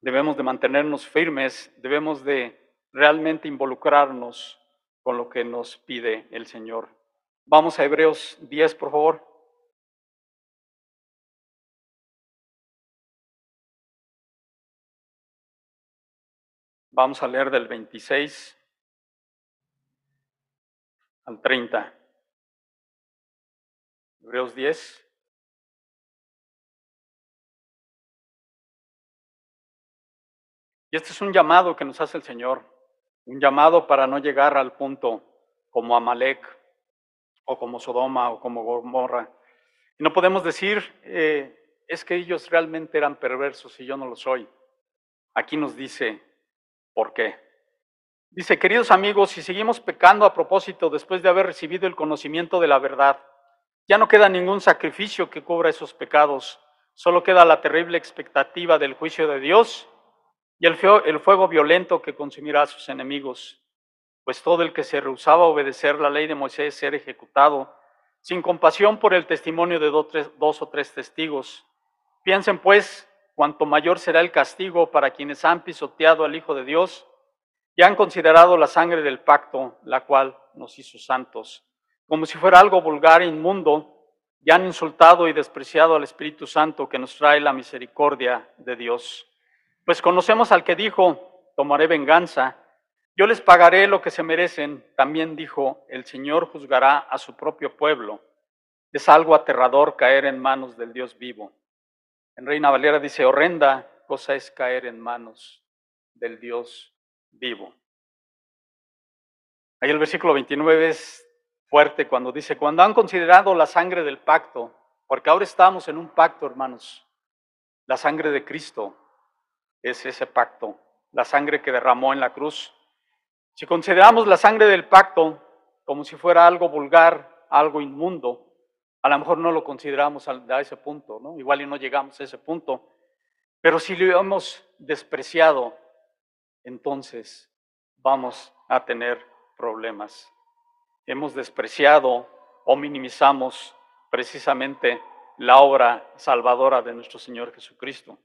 Debemos 0.00 0.36
de 0.36 0.42
mantenernos 0.42 1.06
firmes, 1.06 1.72
debemos 1.78 2.24
de 2.24 2.60
realmente 2.92 3.48
involucrarnos 3.48 4.60
con 5.02 5.16
lo 5.16 5.28
que 5.28 5.44
nos 5.44 5.76
pide 5.78 6.28
el 6.30 6.46
Señor. 6.46 6.88
Vamos 7.46 7.78
a 7.78 7.84
Hebreos 7.84 8.38
10, 8.42 8.74
por 8.74 8.90
favor. 8.90 9.34
Vamos 16.90 17.22
a 17.22 17.28
leer 17.28 17.50
del 17.50 17.66
26 17.66 18.56
al 21.24 21.40
30. 21.40 22.03
Hebreos 24.24 24.54
10. 24.54 25.06
Y 30.92 30.96
este 30.96 31.10
es 31.10 31.20
un 31.20 31.30
llamado 31.30 31.76
que 31.76 31.84
nos 31.84 32.00
hace 32.00 32.16
el 32.16 32.22
Señor, 32.22 32.64
un 33.26 33.38
llamado 33.38 33.86
para 33.86 34.06
no 34.06 34.18
llegar 34.18 34.56
al 34.56 34.72
punto 34.72 35.22
como 35.68 35.94
Amalek 35.94 36.40
o 37.44 37.58
como 37.58 37.78
Sodoma 37.78 38.30
o 38.30 38.40
como 38.40 38.64
Gomorra. 38.64 39.30
Y 39.98 40.02
no 40.02 40.12
podemos 40.14 40.42
decir, 40.42 40.82
eh, 41.02 41.82
es 41.86 42.02
que 42.02 42.14
ellos 42.14 42.48
realmente 42.48 42.96
eran 42.96 43.16
perversos 43.16 43.78
y 43.78 43.84
yo 43.84 43.98
no 43.98 44.06
lo 44.06 44.16
soy. 44.16 44.48
Aquí 45.34 45.58
nos 45.58 45.76
dice, 45.76 46.22
¿por 46.94 47.12
qué? 47.12 47.38
Dice, 48.30 48.58
queridos 48.58 48.90
amigos, 48.90 49.32
si 49.32 49.42
seguimos 49.42 49.80
pecando 49.80 50.24
a 50.24 50.32
propósito 50.32 50.88
después 50.88 51.22
de 51.22 51.28
haber 51.28 51.44
recibido 51.44 51.86
el 51.86 51.94
conocimiento 51.94 52.58
de 52.58 52.68
la 52.68 52.78
verdad, 52.78 53.20
ya 53.86 53.98
no 53.98 54.08
queda 54.08 54.28
ningún 54.28 54.60
sacrificio 54.60 55.28
que 55.28 55.42
cubra 55.42 55.70
esos 55.70 55.92
pecados, 55.92 56.60
solo 56.94 57.22
queda 57.22 57.44
la 57.44 57.60
terrible 57.60 57.98
expectativa 57.98 58.78
del 58.78 58.94
juicio 58.94 59.28
de 59.28 59.40
Dios 59.40 59.88
y 60.58 60.66
el, 60.66 61.20
fuego 61.20 61.48
violento 61.48 62.00
que 62.00 62.14
consumirá 62.14 62.62
a 62.62 62.66
sus 62.66 62.88
enemigos, 62.88 63.60
pues 64.24 64.42
todo 64.42 64.62
el 64.62 64.72
que 64.72 64.84
se 64.84 65.00
rehusaba 65.00 65.44
a 65.44 65.48
obedecer 65.48 66.00
la 66.00 66.08
ley 66.08 66.26
de 66.26 66.34
Moisés 66.34 66.74
ser 66.74 66.94
ejecutado, 66.94 67.74
sin 68.20 68.40
compasión 68.40 68.98
por 68.98 69.12
el 69.12 69.26
testimonio 69.26 69.78
de 69.78 69.90
dos 69.90 70.62
o 70.62 70.68
tres 70.68 70.94
testigos. 70.94 71.66
Piensen 72.22 72.58
pues 72.58 73.06
cuanto 73.34 73.66
mayor 73.66 73.98
será 73.98 74.20
el 74.20 74.30
castigo 74.30 74.90
para 74.90 75.10
quienes 75.10 75.44
han 75.44 75.62
pisoteado 75.64 76.24
al 76.24 76.34
Hijo 76.34 76.54
de 76.54 76.64
Dios 76.64 77.06
y 77.76 77.82
han 77.82 77.96
considerado 77.96 78.56
la 78.56 78.68
sangre 78.68 79.02
del 79.02 79.20
pacto, 79.20 79.78
la 79.82 80.06
cual 80.06 80.38
nos 80.54 80.78
hizo 80.78 80.98
santos, 80.98 81.66
como 82.06 82.26
si 82.26 82.38
fuera 82.38 82.60
algo 82.60 82.82
vulgar 82.82 83.22
e 83.22 83.26
inmundo, 83.26 83.90
y 84.42 84.52
han 84.52 84.66
insultado 84.66 85.26
y 85.26 85.32
despreciado 85.32 85.96
al 85.96 86.02
Espíritu 86.02 86.46
Santo 86.46 86.88
que 86.88 86.98
nos 86.98 87.16
trae 87.16 87.40
la 87.40 87.52
misericordia 87.52 88.46
de 88.58 88.76
Dios. 88.76 89.26
Pues 89.86 90.02
conocemos 90.02 90.52
al 90.52 90.64
que 90.64 90.76
dijo, 90.76 91.52
tomaré 91.56 91.86
venganza, 91.86 92.58
yo 93.16 93.26
les 93.26 93.40
pagaré 93.40 93.86
lo 93.86 94.02
que 94.02 94.10
se 94.10 94.22
merecen. 94.22 94.84
También 94.96 95.36
dijo, 95.36 95.86
el 95.88 96.04
Señor 96.04 96.46
juzgará 96.46 96.98
a 96.98 97.16
su 97.18 97.36
propio 97.36 97.76
pueblo. 97.76 98.20
Es 98.92 99.08
algo 99.08 99.34
aterrador 99.34 99.96
caer 99.96 100.24
en 100.24 100.38
manos 100.38 100.76
del 100.76 100.92
Dios 100.92 101.16
vivo. 101.16 101.52
En 102.36 102.46
Reina 102.46 102.70
Valera 102.70 102.98
dice, 102.98 103.24
horrenda 103.24 103.88
cosa 104.06 104.34
es 104.34 104.50
caer 104.50 104.86
en 104.86 105.00
manos 105.00 105.64
del 106.14 106.40
Dios 106.40 106.92
vivo. 107.30 107.74
Ahí 109.80 109.90
el 109.90 109.98
versículo 109.98 110.34
29 110.34 110.88
es 110.88 111.24
fuerte 111.74 112.06
cuando 112.06 112.30
dice, 112.30 112.56
cuando 112.56 112.84
han 112.84 112.94
considerado 112.94 113.52
la 113.52 113.66
sangre 113.66 114.04
del 114.04 114.18
pacto, 114.18 114.72
porque 115.08 115.28
ahora 115.28 115.42
estamos 115.42 115.88
en 115.88 115.98
un 115.98 116.08
pacto, 116.08 116.46
hermanos, 116.46 117.04
la 117.86 117.96
sangre 117.96 118.30
de 118.30 118.44
Cristo, 118.44 118.96
es 119.82 120.06
ese 120.06 120.24
pacto, 120.24 120.78
la 121.10 121.24
sangre 121.24 121.60
que 121.60 121.72
derramó 121.72 122.12
en 122.12 122.20
la 122.20 122.32
cruz. 122.32 122.72
Si 123.54 123.66
consideramos 123.66 124.28
la 124.28 124.36
sangre 124.36 124.66
del 124.66 124.86
pacto 124.86 125.42
como 125.84 126.04
si 126.04 126.14
fuera 126.14 126.46
algo 126.46 126.68
vulgar, 126.68 127.44
algo 127.50 127.80
inmundo, 127.80 128.46
a 129.02 129.08
lo 129.08 129.18
mejor 129.18 129.38
no 129.38 129.50
lo 129.50 129.64
consideramos 129.64 130.28
a 130.28 130.60
ese 130.60 130.76
punto, 130.76 131.18
¿no? 131.20 131.36
Igual 131.40 131.62
y 131.62 131.66
no 131.66 131.74
llegamos 131.74 132.20
a 132.20 132.22
ese 132.22 132.38
punto. 132.38 132.88
Pero 133.60 133.80
si 133.80 133.96
lo 133.96 134.20
hemos 134.20 134.64
despreciado, 134.78 135.76
entonces 136.62 137.52
vamos 137.96 138.54
a 138.68 138.84
tener 138.84 139.20
problemas. 139.56 140.30
Hemos 141.06 141.34
despreciado 141.34 142.28
o 142.64 142.76
minimizamos 142.76 143.76
precisamente 144.10 145.00
la 145.38 145.58
obra 145.58 146.10
salvadora 146.16 146.82
de 146.82 146.94
nuestro 146.94 147.18
Señor 147.18 147.52
Jesucristo. 147.52 148.18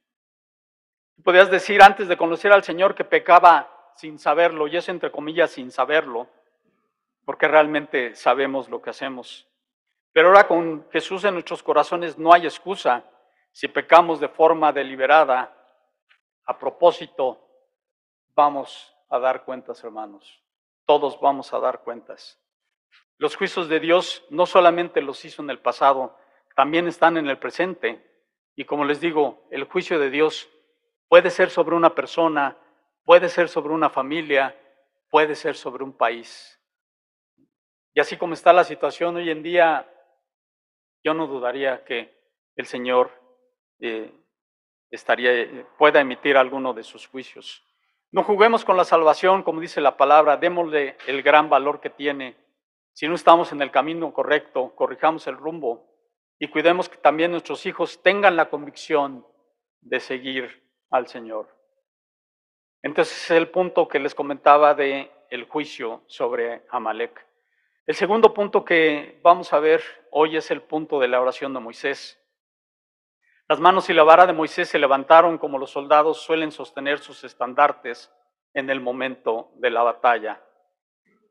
Podías 1.23 1.51
decir 1.51 1.81
antes 1.81 2.07
de 2.07 2.17
conocer 2.17 2.51
al 2.51 2.63
Señor 2.63 2.95
que 2.95 3.03
pecaba 3.03 3.91
sin 3.95 4.17
saberlo, 4.17 4.67
y 4.67 4.77
es 4.77 4.87
entre 4.87 5.11
comillas 5.11 5.51
sin 5.51 5.71
saberlo, 5.71 6.27
porque 7.25 7.47
realmente 7.47 8.15
sabemos 8.15 8.69
lo 8.69 8.81
que 8.81 8.91
hacemos. 8.91 9.47
Pero 10.13 10.29
ahora 10.29 10.47
con 10.47 10.87
Jesús 10.91 11.25
en 11.25 11.33
nuestros 11.33 11.61
corazones 11.61 12.17
no 12.17 12.33
hay 12.33 12.45
excusa 12.45 13.03
si 13.51 13.67
pecamos 13.67 14.19
de 14.19 14.29
forma 14.29 14.71
deliberada, 14.71 15.53
a 16.45 16.57
propósito, 16.57 17.45
vamos 18.33 18.95
a 19.09 19.19
dar 19.19 19.43
cuentas, 19.43 19.83
hermanos. 19.83 20.41
Todos 20.85 21.19
vamos 21.19 21.53
a 21.53 21.59
dar 21.59 21.81
cuentas. 21.81 22.39
Los 23.19 23.35
juicios 23.35 23.69
de 23.69 23.79
Dios 23.79 24.25
no 24.31 24.47
solamente 24.47 25.01
los 25.01 25.23
hizo 25.23 25.43
en 25.43 25.51
el 25.51 25.59
pasado, 25.59 26.17
también 26.55 26.87
están 26.87 27.17
en 27.17 27.27
el 27.27 27.37
presente. 27.37 28.03
Y 28.55 28.65
como 28.65 28.83
les 28.83 28.99
digo, 28.99 29.45
el 29.51 29.65
juicio 29.65 29.99
de 29.99 30.09
Dios 30.09 30.49
Puede 31.09 31.31
ser 31.31 31.49
sobre 31.49 31.75
una 31.75 31.95
persona, 31.95 32.55
puede 33.03 33.29
ser 33.29 33.49
sobre 33.49 33.73
una 33.73 33.89
familia, 33.89 34.55
puede 35.09 35.33
ser 35.33 35.55
sobre 35.55 35.83
un 35.83 35.91
país. 35.91 36.61
Y 37.95 37.99
así 37.99 38.15
como 38.15 38.35
está 38.35 38.53
la 38.53 38.63
situación 38.63 39.15
hoy 39.15 39.31
en 39.31 39.41
día, 39.41 39.91
yo 41.03 41.15
no 41.15 41.25
dudaría 41.25 41.83
que 41.83 42.15
el 42.55 42.67
Señor 42.67 43.11
eh, 43.79 44.13
estaría, 44.91 45.67
pueda 45.79 45.99
emitir 45.99 46.37
alguno 46.37 46.75
de 46.75 46.83
sus 46.83 47.07
juicios. 47.07 47.65
No 48.11 48.23
juguemos 48.23 48.63
con 48.63 48.77
la 48.77 48.85
salvación, 48.85 49.41
como 49.41 49.61
dice 49.61 49.81
la 49.81 49.97
palabra, 49.97 50.37
démosle 50.37 50.95
el 51.07 51.23
gran 51.23 51.49
valor 51.49 51.81
que 51.81 51.89
tiene. 51.89 52.35
Si 52.93 53.07
no 53.07 53.15
estamos 53.15 53.51
en 53.51 53.61
el 53.61 53.71
camino 53.71 54.13
correcto, 54.13 54.75
corrijamos 54.75 55.27
el 55.27 55.37
rumbo 55.37 55.89
y 56.39 56.47
cuidemos 56.47 56.89
que 56.89 56.97
también 56.97 57.31
nuestros 57.31 57.65
hijos 57.65 58.01
tengan 58.01 58.35
la 58.35 58.49
convicción 58.49 59.25
de 59.81 59.99
seguir 59.99 60.69
al 60.89 61.07
Señor. 61.07 61.47
Entonces 62.81 63.23
es 63.23 63.31
el 63.31 63.49
punto 63.49 63.87
que 63.87 63.99
les 63.99 64.15
comentaba 64.15 64.73
de 64.73 65.11
el 65.29 65.45
juicio 65.45 66.03
sobre 66.07 66.65
Amalek. 66.69 67.25
El 67.85 67.95
segundo 67.95 68.33
punto 68.33 68.63
que 68.63 69.19
vamos 69.23 69.51
a 69.51 69.59
ver 69.59 69.81
hoy 70.11 70.37
es 70.37 70.51
el 70.51 70.61
punto 70.61 70.99
de 70.99 71.07
la 71.07 71.21
oración 71.21 71.53
de 71.53 71.59
Moisés. 71.59 72.19
Las 73.47 73.59
manos 73.59 73.89
y 73.89 73.93
la 73.93 74.03
vara 74.03 74.27
de 74.27 74.33
Moisés 74.33 74.69
se 74.69 74.79
levantaron 74.79 75.37
como 75.37 75.57
los 75.57 75.71
soldados 75.71 76.21
suelen 76.21 76.51
sostener 76.51 76.99
sus 76.99 77.23
estandartes 77.23 78.13
en 78.53 78.69
el 78.69 78.79
momento 78.79 79.51
de 79.55 79.71
la 79.71 79.83
batalla. 79.83 80.41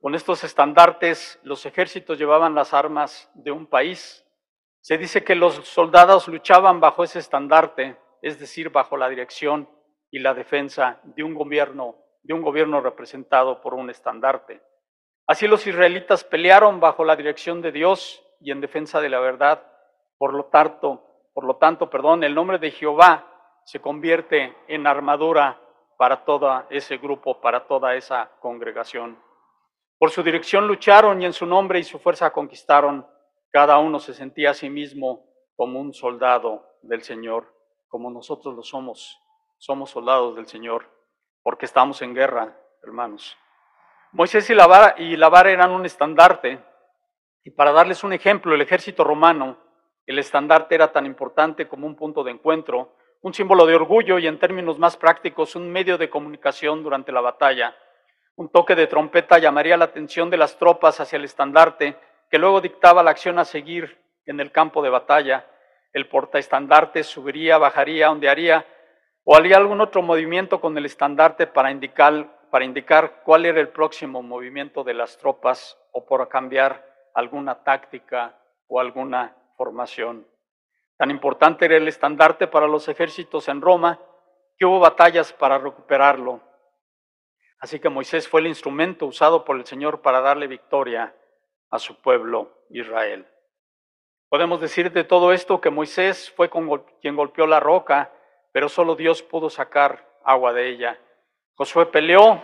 Con 0.01 0.15
estos 0.15 0.45
estandartes 0.45 1.39
los 1.43 1.67
ejércitos 1.67 2.19
llevaban 2.19 2.55
las 2.55 2.73
armas 2.73 3.31
de 3.35 3.51
un 3.51 3.67
país. 3.67 4.25
Se 4.81 4.97
dice 4.97 5.25
que 5.25 5.35
los 5.35 5.55
soldados 5.67 6.29
luchaban 6.29 6.81
bajo 6.81 7.05
ese 7.05 7.19
estandarte 7.19 7.97
es 8.23 8.39
decir, 8.39 8.71
bajo 8.71 8.97
la 8.97 9.09
dirección 9.09 9.69
y 10.11 10.19
la 10.19 10.35
defensa 10.35 11.01
de 11.05 11.23
un 11.23 11.35
gobierno, 11.35 11.97
de 12.23 12.35
un 12.35 12.43
gobierno 12.43 12.81
representado 12.81 13.61
por 13.61 13.75
un 13.75 13.91
estandarte. 13.91 14.63
Así 15.27 15.47
los 15.47 15.67
israelitas 15.67 16.25
pelearon 16.25 16.81
bajo 16.81 17.05
la 17.05 17.17
dirección 17.17 17.61
de 17.61 17.73
Dios 17.73 18.25
y 18.41 18.51
en 18.51 18.61
defensa 18.61 19.01
de 19.01 19.11
la 19.11 19.21
verdad. 19.21 19.63
Por 20.17 20.35
lo 20.35 20.47
tanto, 20.47 21.05
por 21.35 21.45
lo 21.45 21.57
tanto, 21.57 21.91
perdón, 21.91 22.25
el 22.25 22.35
nombre 22.35 22.59
de 22.59 22.71
Jehová 22.71 23.27
se 23.65 23.81
convierte 23.81 24.57
en 24.67 24.87
armadura 24.87 25.61
para 25.99 26.25
todo 26.25 26.65
ese 26.71 26.97
grupo, 26.97 27.41
para 27.41 27.67
toda 27.67 27.95
esa 27.95 28.31
congregación. 28.41 29.19
Por 29.99 30.11
su 30.11 30.23
dirección 30.23 30.67
lucharon 30.67 31.21
y 31.21 31.27
en 31.27 31.33
su 31.33 31.47
nombre 31.47 31.79
y 31.79 31.85
su 31.85 31.99
fuerza 31.99 32.31
conquistaron. 32.31 33.07
Cada 33.51 33.79
uno 33.79 33.99
se 33.99 34.15
sentía 34.15 34.51
a 34.51 34.55
sí 34.55 34.71
mismo 34.71 35.27
como 35.57 35.81
un 35.81 35.93
soldado 35.93 36.65
del 36.83 37.03
Señor 37.03 37.59
como 37.89 38.11
nosotros 38.11 38.55
lo 38.55 38.63
somos, 38.63 39.21
somos 39.57 39.91
soldados 39.91 40.37
del 40.37 40.47
Señor. 40.47 40.97
porque 41.41 41.65
estamos 41.65 42.03
en 42.03 42.15
guerra, 42.15 42.55
hermanos. 42.83 43.39
Moisés 44.13 44.51
y 44.51 44.55
la, 44.55 44.67
vara, 44.67 44.95
y 44.99 45.17
la 45.17 45.31
vara 45.31 45.51
eran 45.51 45.71
un 45.71 45.87
estandarte, 45.87 46.63
y 47.43 47.51
para 47.51 47.73
darles 47.73 48.05
un 48.05 48.13
ejemplo, 48.13 48.55
el 48.55 48.61
ejército 48.61 49.03
romano, 49.03 49.57
el 50.05 50.19
estandarte 50.19 50.75
era 50.75 50.93
tan 50.93 51.07
importante 51.07 51.67
como 51.67 51.87
un 51.87 51.97
punto 51.97 52.23
de 52.23 52.33
encuentro, 52.33 52.97
un 53.23 53.33
símbolo 53.33 53.65
de 53.65 53.77
orgullo 53.77 54.19
y 54.19 54.27
en 54.27 54.39
términos 54.39 54.79
más 54.79 54.99
prácticos, 54.99 55.57
un 55.57 55.71
medio 55.71 55.97
de 55.97 56.11
comunicación 56.11 56.83
durante 56.83 57.13
la 57.13 57.23
batalla. 57.23 57.75
Un 58.39 58.51
toque 58.51 58.77
de 58.77 58.87
trompeta 58.87 59.41
llamaría 59.41 59.77
la 59.77 59.87
atención 59.87 60.31
de 60.31 60.37
las 60.37 60.57
tropas 60.59 61.01
hacia 61.01 61.17
el 61.17 61.25
estandarte, 61.25 61.97
que 62.31 62.39
luego 62.39 62.61
dictaba 62.61 63.03
la 63.03 63.11
acción 63.11 63.41
a 63.41 63.45
seguir 63.45 63.99
en 64.27 64.39
el 64.39 64.53
campo 64.53 64.81
de 64.81 64.91
batalla. 64.91 65.45
El 65.93 66.09
portaestandarte 66.09 67.03
subiría, 67.03 67.59
bajaría, 67.59 68.13
ondearía, 68.13 68.65
o 69.25 69.35
haría 69.35 69.57
algún 69.57 69.81
otro 69.81 70.03
movimiento 70.03 70.61
con 70.61 70.79
el 70.79 70.87
estandarte 70.87 71.49
para 71.49 71.73
indicar 71.73 73.23
cuál 73.25 73.45
era 73.45 73.61
el 73.61 73.71
próximo 73.71 74.23
movimiento 74.23 74.85
de 74.85 74.95
las 74.95 75.19
tropas 75.19 75.77
o 75.91 76.07
por 76.07 76.29
cambiar 76.29 76.87
alguna 77.15 77.65
táctica 77.65 78.39
o 78.69 78.79
alguna 78.79 79.35
formación. 79.57 80.25
Tan 80.97 81.11
importante 81.11 81.65
era 81.65 81.77
el 81.77 81.89
estandarte 81.89 82.47
para 82.47 82.69
los 82.69 82.87
ejércitos 82.87 83.49
en 83.49 83.61
Roma 83.61 83.99
que 84.57 84.65
hubo 84.65 84.79
batallas 84.79 85.33
para 85.33 85.59
recuperarlo. 85.59 86.48
Así 87.61 87.81
que 87.81 87.89
Moisés 87.89 88.29
fue 88.29 88.41
el 88.41 88.47
instrumento 88.47 89.07
usado 89.07 89.45
por 89.45 89.57
el 89.57 89.67
Señor 89.67 90.01
para 90.01 90.21
darle 90.21 90.47
victoria 90.47 91.15
a 91.71 91.79
su 91.79 92.01
pueblo 92.01 92.65
Israel. 92.71 93.27
Podemos 94.29 94.61
decir 94.61 94.93
de 94.93 95.05
todo 95.05 95.33
esto 95.33 95.61
que 95.61 95.71
Moisés 95.71 96.31
fue 96.37 96.51
quien 97.01 97.17
golpeó 97.17 97.47
la 97.47 97.61
roca, 97.61 98.13
pero 98.53 98.69
solo 98.69 98.95
Dios 98.95 99.23
pudo 99.23 99.51
sacar 99.51 100.07
agua 100.25 100.53
de 100.53 100.69
ella. 100.69 100.99
Josué 101.55 101.87
peleó, 101.87 102.41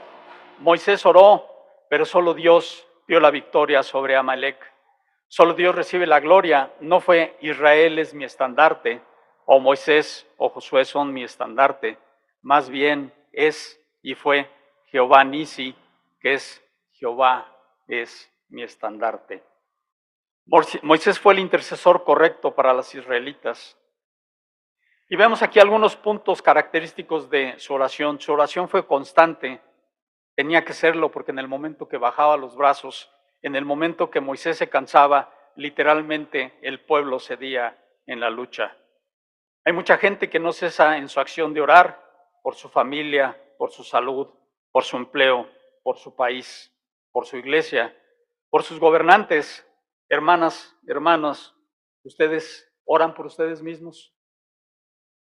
Moisés 0.59 1.05
oró, 1.07 1.46
pero 1.88 2.05
solo 2.05 2.35
Dios 2.35 2.87
dio 3.07 3.20
la 3.20 3.31
victoria 3.31 3.83
sobre 3.83 4.16
Amalek. 4.16 4.57
Solo 5.29 5.55
Dios 5.55 5.74
recibe 5.74 6.07
la 6.07 6.20
gloria. 6.20 6.72
No 6.81 7.00
fue 7.00 7.37
Israel 7.40 7.98
es 7.98 8.14
mi 8.14 8.24
estandarte, 8.24 9.03
o 9.44 9.61
Moisés 9.61 10.27
o 10.38 10.48
Josué 10.48 10.85
son 10.85 11.12
mi 11.12 11.22
estandarte. 11.22 11.98
Más 12.42 12.70
bien 12.70 13.12
es 13.33 13.81
y 14.03 14.14
fue 14.14 14.48
Jehová 14.94 15.24
Nisi, 15.24 15.74
que 16.20 16.35
es 16.35 16.64
Jehová 16.92 17.52
es 17.88 18.33
mi 18.50 18.62
estandarte. 18.62 19.42
Moisés 20.83 21.18
fue 21.18 21.33
el 21.33 21.40
intercesor 21.40 22.04
correcto 22.04 22.54
para 22.54 22.72
las 22.72 22.94
israelitas. 22.94 23.76
Y 25.09 25.16
vemos 25.16 25.42
aquí 25.42 25.59
algunos 25.59 25.96
puntos 25.96 26.40
característicos 26.40 27.28
de 27.28 27.59
su 27.59 27.74
oración. 27.74 28.20
Su 28.20 28.35
oración 28.35 28.68
fue 28.68 28.87
constante, 28.87 29.61
tenía 30.37 30.64
que 30.64 30.72
serlo 30.72 31.11
porque 31.11 31.33
en 31.33 31.40
el 31.40 31.48
momento 31.48 31.88
que 31.88 31.96
bajaba 31.96 32.37
los 32.37 32.54
brazos, 32.54 33.11
en 33.42 33.57
el 33.57 33.64
momento 33.64 34.12
que 34.12 34.20
Moisés 34.20 34.59
se 34.59 34.68
cansaba, 34.68 35.35
literalmente 35.57 36.57
el 36.62 36.85
pueblo 36.85 37.18
cedía 37.18 37.85
en 38.07 38.20
la 38.20 38.30
lucha. 38.30 38.76
Hay 39.64 39.72
mucha 39.72 39.98
gente 39.98 40.30
que 40.30 40.38
no 40.38 40.52
cesa 40.52 40.98
en 40.98 41.09
su 41.09 41.18
acción 41.18 41.52
de 41.52 41.62
orar 41.62 42.00
por 42.44 42.54
su 42.54 42.68
familia, 42.68 43.37
por 43.59 43.72
su 43.72 43.83
salud, 43.83 44.28
por 44.74 44.82
su 44.82 44.96
empleo, 44.96 45.48
por 45.84 45.98
su 45.98 46.16
país, 46.16 46.74
por 47.12 47.26
su 47.26 47.37
iglesia, 47.37 47.96
por 48.50 48.64
sus 48.64 48.80
gobernantes. 48.80 49.64
Hermanas, 50.08 50.76
hermanos, 50.88 51.54
¿ustedes 52.02 52.68
oran 52.84 53.14
por 53.14 53.26
ustedes 53.26 53.62
mismos? 53.62 54.12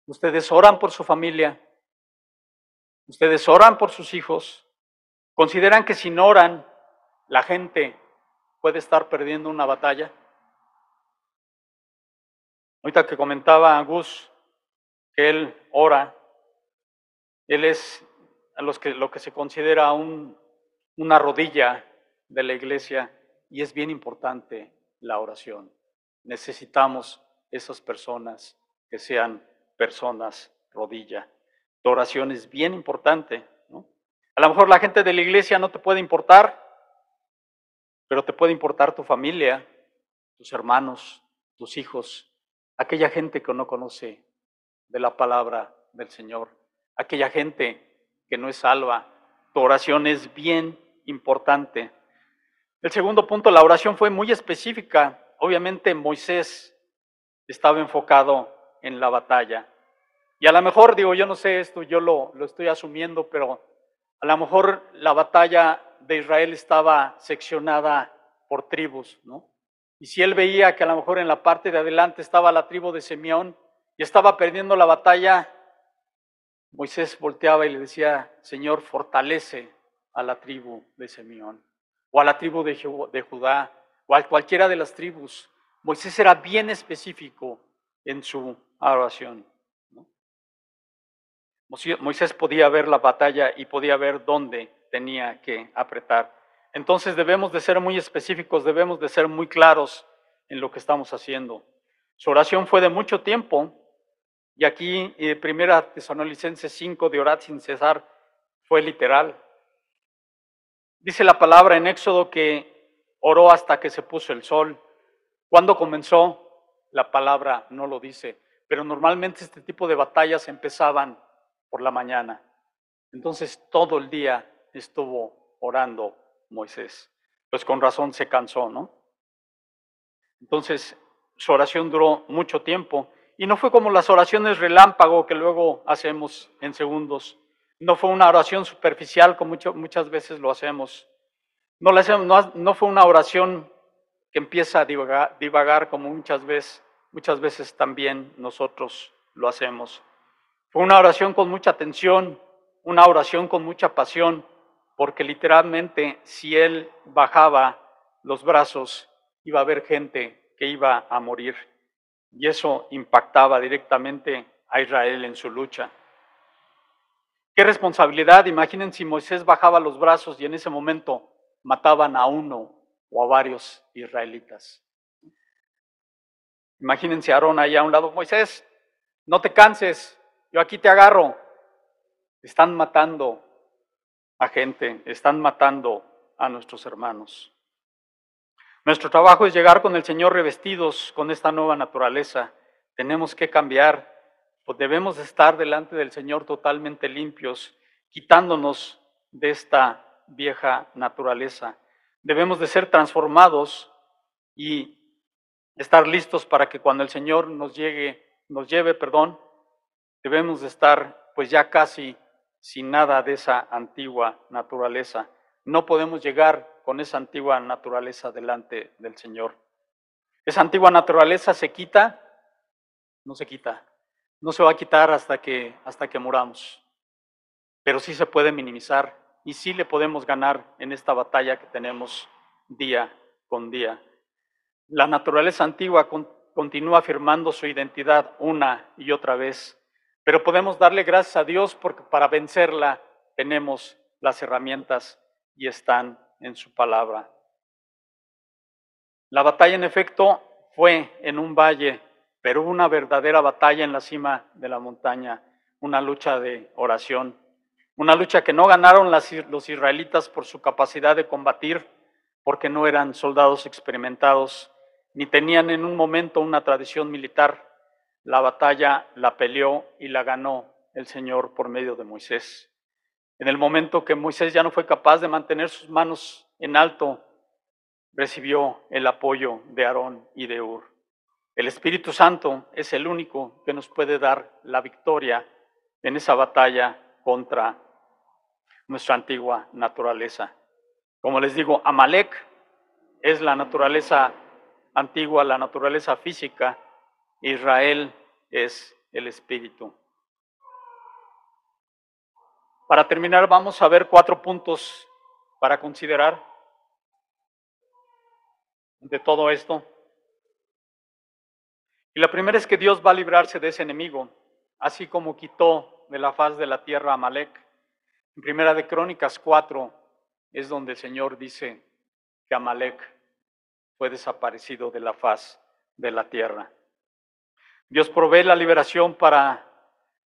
Ustedes 0.08 0.52
oran 0.52 0.80
por 0.80 0.89
su 0.89 1.04
familia. 1.04 1.62
Ustedes 3.06 3.47
oran 3.47 3.78
por 3.78 3.91
sus 3.91 4.15
hijos. 4.15 4.67
Consideran 5.36 5.86
que 5.86 5.93
si 5.93 6.10
no 6.10 6.26
oran, 6.26 6.65
la 7.28 7.43
gente 7.43 7.95
puede 8.60 8.80
estar 8.80 9.08
perdiendo 9.08 9.52
una 9.52 9.67
batalla. 9.67 10.12
Ahorita 12.82 13.06
que 13.06 13.15
comentaba 13.15 13.80
Gus 13.84 14.32
que 15.13 15.30
él 15.30 15.67
ora, 15.71 16.15
él 17.47 17.65
es 17.65 18.04
a 18.58 18.63
los 18.63 18.80
que, 18.80 18.89
lo 18.93 19.12
que 19.12 19.20
se 19.20 19.32
considera 19.32 19.93
un, 19.93 20.36
una 20.98 21.20
rodilla 21.20 21.86
de 22.28 22.43
la 22.43 22.54
iglesia 22.54 23.12
y 23.50 23.62
es 23.62 23.72
bien 23.72 23.91
importante 23.91 24.74
la 25.00 25.20
oración. 25.20 25.72
Necesitamos 26.24 27.24
esas 27.52 27.80
personas 27.80 28.60
que 28.89 28.98
sean 28.98 29.46
personas 29.78 30.52
rodilla. 30.72 31.30
Tu 31.84 31.89
oración 31.89 32.32
es 32.32 32.50
bien 32.50 32.74
importante. 32.74 33.48
A 34.36 34.41
lo 34.41 34.50
mejor 34.50 34.70
la 34.70 34.80
gente 34.80 35.04
de 35.04 35.13
la 35.13 35.22
iglesia 35.22 35.60
no 35.60 35.70
te 35.70 35.80
puede 35.80 36.00
importar, 36.00 36.63
pero 38.08 38.26
te 38.26 38.34
puede 38.34 38.54
importar 38.54 38.96
tu 38.96 39.04
familia, 39.04 39.65
tus 40.38 40.52
hermanos, 40.52 41.24
tus 41.58 41.78
hijos, 41.78 42.34
aquella 42.76 43.10
gente 43.10 43.41
que 43.41 43.54
no 43.54 43.67
conoce 43.67 44.26
de 44.88 45.00
la 45.00 45.15
palabra 45.15 45.76
del 45.93 46.10
Señor, 46.10 46.50
aquella 46.96 47.30
gente 47.30 47.88
que 48.30 48.38
no 48.38 48.50
es 48.50 48.58
salva. 48.58 49.08
Tu 49.54 49.60
oración 49.60 50.08
es 50.08 50.34
bien 50.34 50.80
importante. 51.06 51.92
El 52.82 52.92
segundo 52.92 53.26
punto, 53.28 53.50
la 53.52 53.63
oración 53.63 53.98
fue 53.98 54.10
muy 54.10 54.32
específica. 54.32 55.20
Obviamente 55.40 55.94
Moisés 55.94 56.76
estaba 57.48 57.80
enfocado 57.80 58.54
en 58.82 59.00
la 59.00 59.10
batalla. 59.10 59.68
Y 60.40 60.48
a 60.48 60.52
lo 60.52 60.62
mejor, 60.62 60.96
digo, 60.96 61.13
yo 61.13 61.26
no 61.26 61.36
sé 61.36 61.60
esto, 61.60 61.82
yo 61.82 62.00
lo, 62.00 62.32
lo 62.36 62.46
estoy 62.46 62.68
asumiendo, 62.68 63.28
pero 63.30 63.63
a 64.22 64.26
lo 64.26 64.38
mejor 64.38 64.84
la 64.94 65.13
batalla 65.13 65.82
de 66.02 66.18
Israel 66.18 66.54
estaba 66.54 67.16
seccionada 67.18 68.13
por 68.48 68.70
tribus, 68.70 69.20
¿no? 69.24 69.50
Y 70.00 70.06
si 70.06 70.22
él 70.22 70.36
veía 70.36 70.76
que 70.76 70.84
a 70.84 70.88
lo 70.88 70.96
mejor 70.96 71.18
en 71.18 71.28
la 71.28 71.42
parte 71.42 71.72
de 71.72 71.80
adelante 71.80 72.22
estaba 72.22 72.52
la 72.52 72.68
tribu 72.68 72.92
de 72.92 73.02
Simeón 73.02 73.58
y 73.98 74.04
estaba 74.04 74.38
perdiendo 74.38 74.76
la 74.76 74.86
batalla, 74.86 75.52
Moisés 76.78 77.18
volteaba 77.20 77.66
y 77.66 77.72
le 77.72 77.80
decía, 77.80 78.32
Señor, 78.44 78.84
fortalece 78.84 79.68
a 80.13 80.22
la 80.22 80.40
tribu 80.40 80.84
de 80.96 81.08
Simeón, 81.08 81.60
o 82.12 82.22
a 82.22 82.24
la 82.24 82.38
tribu 82.38 82.62
de, 82.62 82.76
Judá, 82.76 83.72
o 84.06 84.13
a 84.13 84.22
cualquiera 84.22 84.70
de 84.70 84.76
las 84.76 84.94
tribus. 84.94 85.50
Moisés 85.82 86.20
era 86.20 86.36
bien 86.36 86.70
específico 86.70 87.60
en 88.06 88.22
su 88.22 88.56
oración. 88.78 89.44
Moisés 92.00 92.32
podía 92.34 92.70
ver 92.70 92.88
la 92.88 93.00
batalla 93.00 93.52
y 93.58 93.66
podía 93.66 93.98
ver 93.98 94.24
dónde 94.24 94.72
tenía 94.92 95.42
que 95.42 95.72
apretar. 95.74 96.32
Entonces 96.74 97.16
debemos 97.16 97.52
de 97.52 97.60
ser 97.60 97.80
muy 97.80 97.98
específicos, 97.98 98.63
debemos 98.63 99.00
de 99.00 99.10
ser 99.10 99.28
muy 99.28 99.48
claros 99.48 100.06
en 100.48 100.60
lo 100.60 100.70
que 100.70 100.78
estamos 100.78 101.12
haciendo. 101.12 101.66
Su 102.18 102.30
oración 102.30 102.68
fue 102.68 102.82
de 102.82 102.90
mucho 102.90 103.22
tiempo 103.22 103.74
y 104.58 104.65
aquí 104.65 105.13
eh, 105.20 105.36
Primera 105.36 105.93
Tesalonicenses 105.93 106.72
5 106.74 107.10
de 107.10 107.20
orar 107.20 107.39
sin 107.39 107.62
cesar 107.62 108.04
fue 108.63 108.82
literal. 108.82 109.39
Dice 110.98 111.24
la 111.24 111.38
palabra 111.38 111.78
en 111.78 111.86
Éxodo 111.86 112.32
que 112.32 113.15
oró 113.20 113.52
hasta 113.52 113.80
que 113.80 113.91
se 113.91 114.02
puso 114.02 114.34
el 114.34 114.41
sol. 114.43 114.82
¿Cuándo 115.48 115.78
comenzó? 115.78 116.43
La 116.91 117.12
palabra 117.12 117.67
no 117.70 117.86
lo 117.86 118.00
dice, 118.00 118.41
pero 118.67 118.84
normalmente 118.84 119.43
este 119.43 119.62
tipo 119.62 119.88
de 119.88 119.93
batallas 119.93 120.48
empezaban 120.48 121.20
por 121.70 121.82
la 121.82 121.91
mañana. 121.91 122.41
Entonces 123.12 123.63
todo 123.70 124.00
el 124.00 124.10
día 124.10 124.52
estuvo 124.74 125.58
orando 125.60 126.17
Moisés. 126.50 127.12
Pues 127.52 127.63
con 127.63 127.80
razón 127.80 128.12
se 128.12 128.28
cansó, 128.28 128.70
¿no? 128.70 128.91
Entonces 130.41 130.98
su 131.36 131.52
oración 131.52 131.91
duró 131.91 132.26
mucho 132.28 132.63
tiempo 132.63 133.10
y 133.38 133.45
no 133.45 133.56
fue 133.56 133.69
como 133.69 133.91
las 133.91 134.10
oraciones 134.10 134.58
relámpago 134.58 135.28
que 135.28 135.36
luego 135.36 135.84
hacemos 135.86 136.52
en 136.60 136.73
segundos. 136.73 137.38
No 137.80 137.95
fue 137.95 138.10
una 138.10 138.28
oración 138.28 138.65
superficial 138.65 139.38
como 139.38 139.56
muchas 139.75 140.10
veces 140.10 140.40
lo 140.40 140.50
hacemos. 140.50 141.08
No, 141.79 141.92
no, 141.92 142.52
no 142.56 142.73
fue 142.73 142.90
una 142.90 143.06
oración 143.06 143.71
que 144.31 144.40
empieza 144.40 144.81
a 144.81 144.85
divagar, 144.85 145.38
divagar 145.40 145.90
como 145.90 146.10
muchas 146.10 146.44
veces, 146.44 146.83
muchas 147.12 147.40
veces 147.40 147.77
también 147.77 148.33
nosotros 148.38 149.13
lo 149.35 149.48
hacemos. 149.48 150.02
Fue 150.69 150.81
una 150.81 150.98
oración 150.98 151.35
con 151.35 151.48
mucha 151.48 151.69
atención, 151.69 152.42
una 152.83 153.06
oración 153.06 153.48
con 153.48 153.63
mucha 153.63 153.94
pasión, 153.94 154.44
porque 154.96 155.23
literalmente 155.23 156.19
si 156.23 156.58
él 156.58 156.90
bajaba 157.06 157.79
los 158.23 158.44
brazos, 158.44 159.08
iba 159.44 159.60
a 159.60 159.63
haber 159.63 159.85
gente 159.85 160.54
que 160.58 160.65
iba 160.65 161.06
a 161.08 161.19
morir. 161.19 161.56
Y 162.40 162.48
eso 162.48 162.88
impactaba 162.92 163.60
directamente 163.60 164.46
a 164.69 164.81
Israel 164.81 165.25
en 165.25 165.35
su 165.35 165.50
lucha. 165.50 165.90
Qué 167.56 167.63
responsabilidad, 167.63 168.46
imaginen 168.46 168.94
si 168.94 169.04
Moisés 169.04 169.44
bajaba 169.44 169.79
los 169.79 169.98
brazos 169.98 170.40
y 170.40 170.46
en 170.46 170.54
ese 170.54 170.69
momento 170.69 171.31
mataban 171.63 172.15
a 172.15 172.27
uno 172.27 172.75
o 173.10 173.23
a 173.23 173.27
varios 173.27 173.83
israelitas. 173.96 174.83
Imagínense 176.79 177.31
a 177.31 177.35
Aarón 177.35 177.58
ahí 177.58 177.75
a 177.75 177.81
un 177.81 177.92
lado, 177.92 178.12
Moisés, 178.12 178.63
no 179.25 179.42
te 179.42 179.52
canses, 179.52 180.21
yo 180.52 180.62
aquí 180.62 180.77
te 180.77 180.90
agarro. 180.90 181.35
Están 182.44 182.75
matando 182.75 183.44
a 184.38 184.48
gente, 184.50 185.02
están 185.06 185.42
matando 185.42 186.06
a 186.38 186.48
nuestros 186.50 186.85
hermanos. 186.85 187.52
Nuestro 188.88 189.10
trabajo 189.10 189.46
es 189.46 189.54
llegar 189.54 189.81
con 189.81 189.98
el 189.98 190.06
Señor 190.06 190.31
revestidos 190.31 191.12
con 191.12 191.29
esta 191.29 191.52
nueva 191.52 191.75
naturaleza. 191.75 192.54
Tenemos 192.96 193.35
que 193.35 193.50
cambiar, 193.50 194.10
pues 194.63 194.77
debemos 194.77 195.17
estar 195.17 195.58
delante 195.58 195.98
del 195.98 196.13
Señor 196.13 196.46
totalmente 196.46 197.10
limpios, 197.10 197.77
quitándonos 198.12 199.02
de 199.31 199.50
esta 199.50 200.23
vieja 200.27 200.90
naturaleza. 200.96 201.77
Debemos 202.21 202.60
de 202.60 202.67
ser 202.67 202.90
transformados 202.90 203.92
y 204.56 204.98
estar 205.75 206.08
listos 206.08 206.46
para 206.46 206.69
que 206.69 206.79
cuando 206.79 207.04
el 207.04 207.10
Señor 207.10 207.50
nos 207.50 207.75
llegue, 207.75 208.25
nos 208.48 208.69
lleve, 208.69 208.94
perdón, 208.94 209.38
debemos 210.23 210.62
de 210.62 210.67
estar 210.67 211.31
pues 211.35 211.50
ya 211.50 211.69
casi 211.69 212.15
sin 212.62 212.90
nada 212.90 213.21
de 213.21 213.33
esa 213.33 213.67
antigua 213.69 214.40
naturaleza. 214.50 215.29
No 215.65 215.85
podemos 215.85 216.23
llegar 216.23 216.77
con 216.88 217.02
esa 217.02 217.17
antigua 217.17 217.60
naturaleza 217.60 218.31
delante 218.31 218.94
del 219.00 219.17
Señor. 219.17 219.58
Esa 220.46 220.62
antigua 220.62 220.90
naturaleza 220.90 221.54
se 221.54 221.69
quita, 221.73 222.21
no 223.25 223.35
se 223.35 223.46
quita, 223.46 223.85
no 224.40 224.54
se 224.54 224.63
va 224.63 224.71
a 224.71 224.77
quitar 224.77 225.12
hasta 225.12 225.38
que, 225.40 225.75
hasta 225.83 226.08
que 226.08 226.17
muramos, 226.17 226.81
pero 227.83 228.00
sí 228.00 228.13
se 228.13 228.25
puede 228.25 228.54
minimizar 228.54 229.13
y 229.44 229.52
sí 229.52 229.73
le 229.73 229.83
podemos 229.83 230.25
ganar 230.25 230.63
en 230.79 230.94
esta 230.94 231.12
batalla 231.12 231.60
que 231.60 231.65
tenemos 231.65 232.25
día 232.69 233.13
con 233.50 233.69
día. 233.69 234.02
La 234.88 235.08
naturaleza 235.08 235.65
antigua 235.65 236.08
continúa 236.54 237.00
afirmando 237.00 237.52
su 237.52 237.67
identidad 237.67 238.31
una 238.40 238.94
y 238.96 239.12
otra 239.12 239.35
vez, 239.35 239.77
pero 240.23 240.42
podemos 240.42 240.79
darle 240.79 241.04
gracias 241.04 241.35
a 241.35 241.44
Dios 241.44 241.75
porque 241.75 242.04
para 242.04 242.29
vencerla 242.29 243.02
tenemos 243.35 243.98
las 244.21 244.42
herramientas 244.42 245.21
y 245.54 245.67
están 245.67 246.17
en 246.40 246.56
su 246.56 246.73
palabra. 246.73 247.29
La 249.29 249.44
batalla 249.44 249.75
en 249.75 249.83
efecto 249.83 250.42
fue 250.75 251.17
en 251.21 251.40
un 251.40 251.54
valle, 251.54 252.00
pero 252.42 252.62
una 252.62 252.88
verdadera 252.88 253.42
batalla 253.42 253.83
en 253.83 253.92
la 253.92 254.00
cima 254.00 254.46
de 254.54 254.69
la 254.69 254.79
montaña, 254.79 255.44
una 255.79 256.00
lucha 256.02 256.40
de 256.40 256.71
oración, 256.75 257.38
una 257.96 258.15
lucha 258.15 258.44
que 258.44 258.54
no 258.54 258.65
ganaron 258.65 259.12
los 259.12 259.69
israelitas 259.69 260.29
por 260.29 260.46
su 260.46 260.62
capacidad 260.62 261.15
de 261.15 261.27
combatir, 261.27 261.88
porque 262.44 262.69
no 262.69 262.88
eran 262.88 263.13
soldados 263.13 263.65
experimentados, 263.65 264.71
ni 265.13 265.25
tenían 265.25 265.69
en 265.71 265.83
un 265.83 265.96
momento 265.96 266.40
una 266.40 266.63
tradición 266.63 267.12
militar. 267.12 267.67
La 268.23 268.40
batalla 268.40 269.08
la 269.15 269.35
peleó 269.35 269.83
y 270.00 270.08
la 270.10 270.23
ganó 270.23 270.71
el 270.94 271.08
Señor 271.08 271.54
por 271.56 271.69
medio 271.69 271.96
de 271.96 272.04
Moisés. 272.04 272.67
En 273.40 273.48
el 273.48 273.58
momento 273.58 274.04
que 274.04 274.15
Moisés 274.15 274.54
ya 274.54 274.63
no 274.63 274.71
fue 274.71 274.85
capaz 274.85 275.19
de 275.19 275.27
mantener 275.27 275.69
sus 275.69 275.90
manos 275.90 276.48
en 276.60 276.75
alto, 276.75 277.23
recibió 278.13 278.81
el 278.90 279.06
apoyo 279.06 279.62
de 279.67 279.85
Aarón 279.85 280.27
y 280.35 280.48
de 280.48 280.62
Ur. 280.62 280.83
El 281.56 281.67
Espíritu 281.67 282.12
Santo 282.13 282.65
es 282.73 282.94
el 282.94 283.08
único 283.08 283.63
que 283.63 283.73
nos 283.73 283.88
puede 283.88 284.19
dar 284.19 284.60
la 284.63 284.81
victoria 284.81 285.46
en 286.02 286.15
esa 286.15 286.35
batalla 286.35 287.00
contra 287.23 287.77
nuestra 288.88 289.15
antigua 289.15 289.67
naturaleza. 289.73 290.54
Como 291.21 291.40
les 291.40 291.56
digo, 291.56 291.81
Amalek 291.83 292.33
es 293.21 293.42
la 293.42 293.56
naturaleza 293.56 294.31
antigua, 294.94 295.44
la 295.44 295.58
naturaleza 295.58 296.15
física. 296.15 296.77
Israel 297.42 298.13
es 298.50 298.96
el 299.12 299.27
espíritu. 299.27 299.94
Para 302.88 303.06
terminar, 303.06 303.48
vamos 303.48 303.81
a 303.81 303.88
ver 303.90 304.08
cuatro 304.08 304.42
puntos 304.42 305.06
para 305.60 305.77
considerar 305.77 306.42
de 309.02 309.19
todo 309.19 309.50
esto. 309.52 309.83
Y 312.13 312.21
la 312.21 312.31
primera 312.31 312.58
es 312.58 312.65
que 312.65 312.77
Dios 312.77 313.06
va 313.06 313.12
a 313.12 313.13
librarse 313.13 313.60
de 313.60 313.67
ese 313.67 313.83
enemigo, 313.83 314.29
así 314.79 315.06
como 315.06 315.35
quitó 315.35 316.06
de 316.10 316.17
la 316.17 316.31
faz 316.31 316.58
de 316.58 316.65
la 316.65 316.85
tierra 316.85 317.12
a 317.12 317.15
Amalek. 317.15 317.50
En 318.38 318.42
Primera 318.42 318.73
de 318.73 318.88
Crónicas 318.88 319.38
4 319.38 319.94
es 320.54 320.69
donde 320.69 320.94
el 320.94 320.98
Señor 320.98 321.38
dice 321.38 321.83
que 322.48 322.56
Amalek 322.56 323.04
fue 323.98 324.10
desaparecido 324.10 324.92
de 324.92 325.02
la 325.02 325.13
faz 325.13 325.62
de 325.98 326.12
la 326.12 326.29
tierra. 326.29 326.71
Dios 327.90 328.10
provee 328.10 328.44
la 328.44 328.56
liberación 328.56 329.15
para 329.15 329.65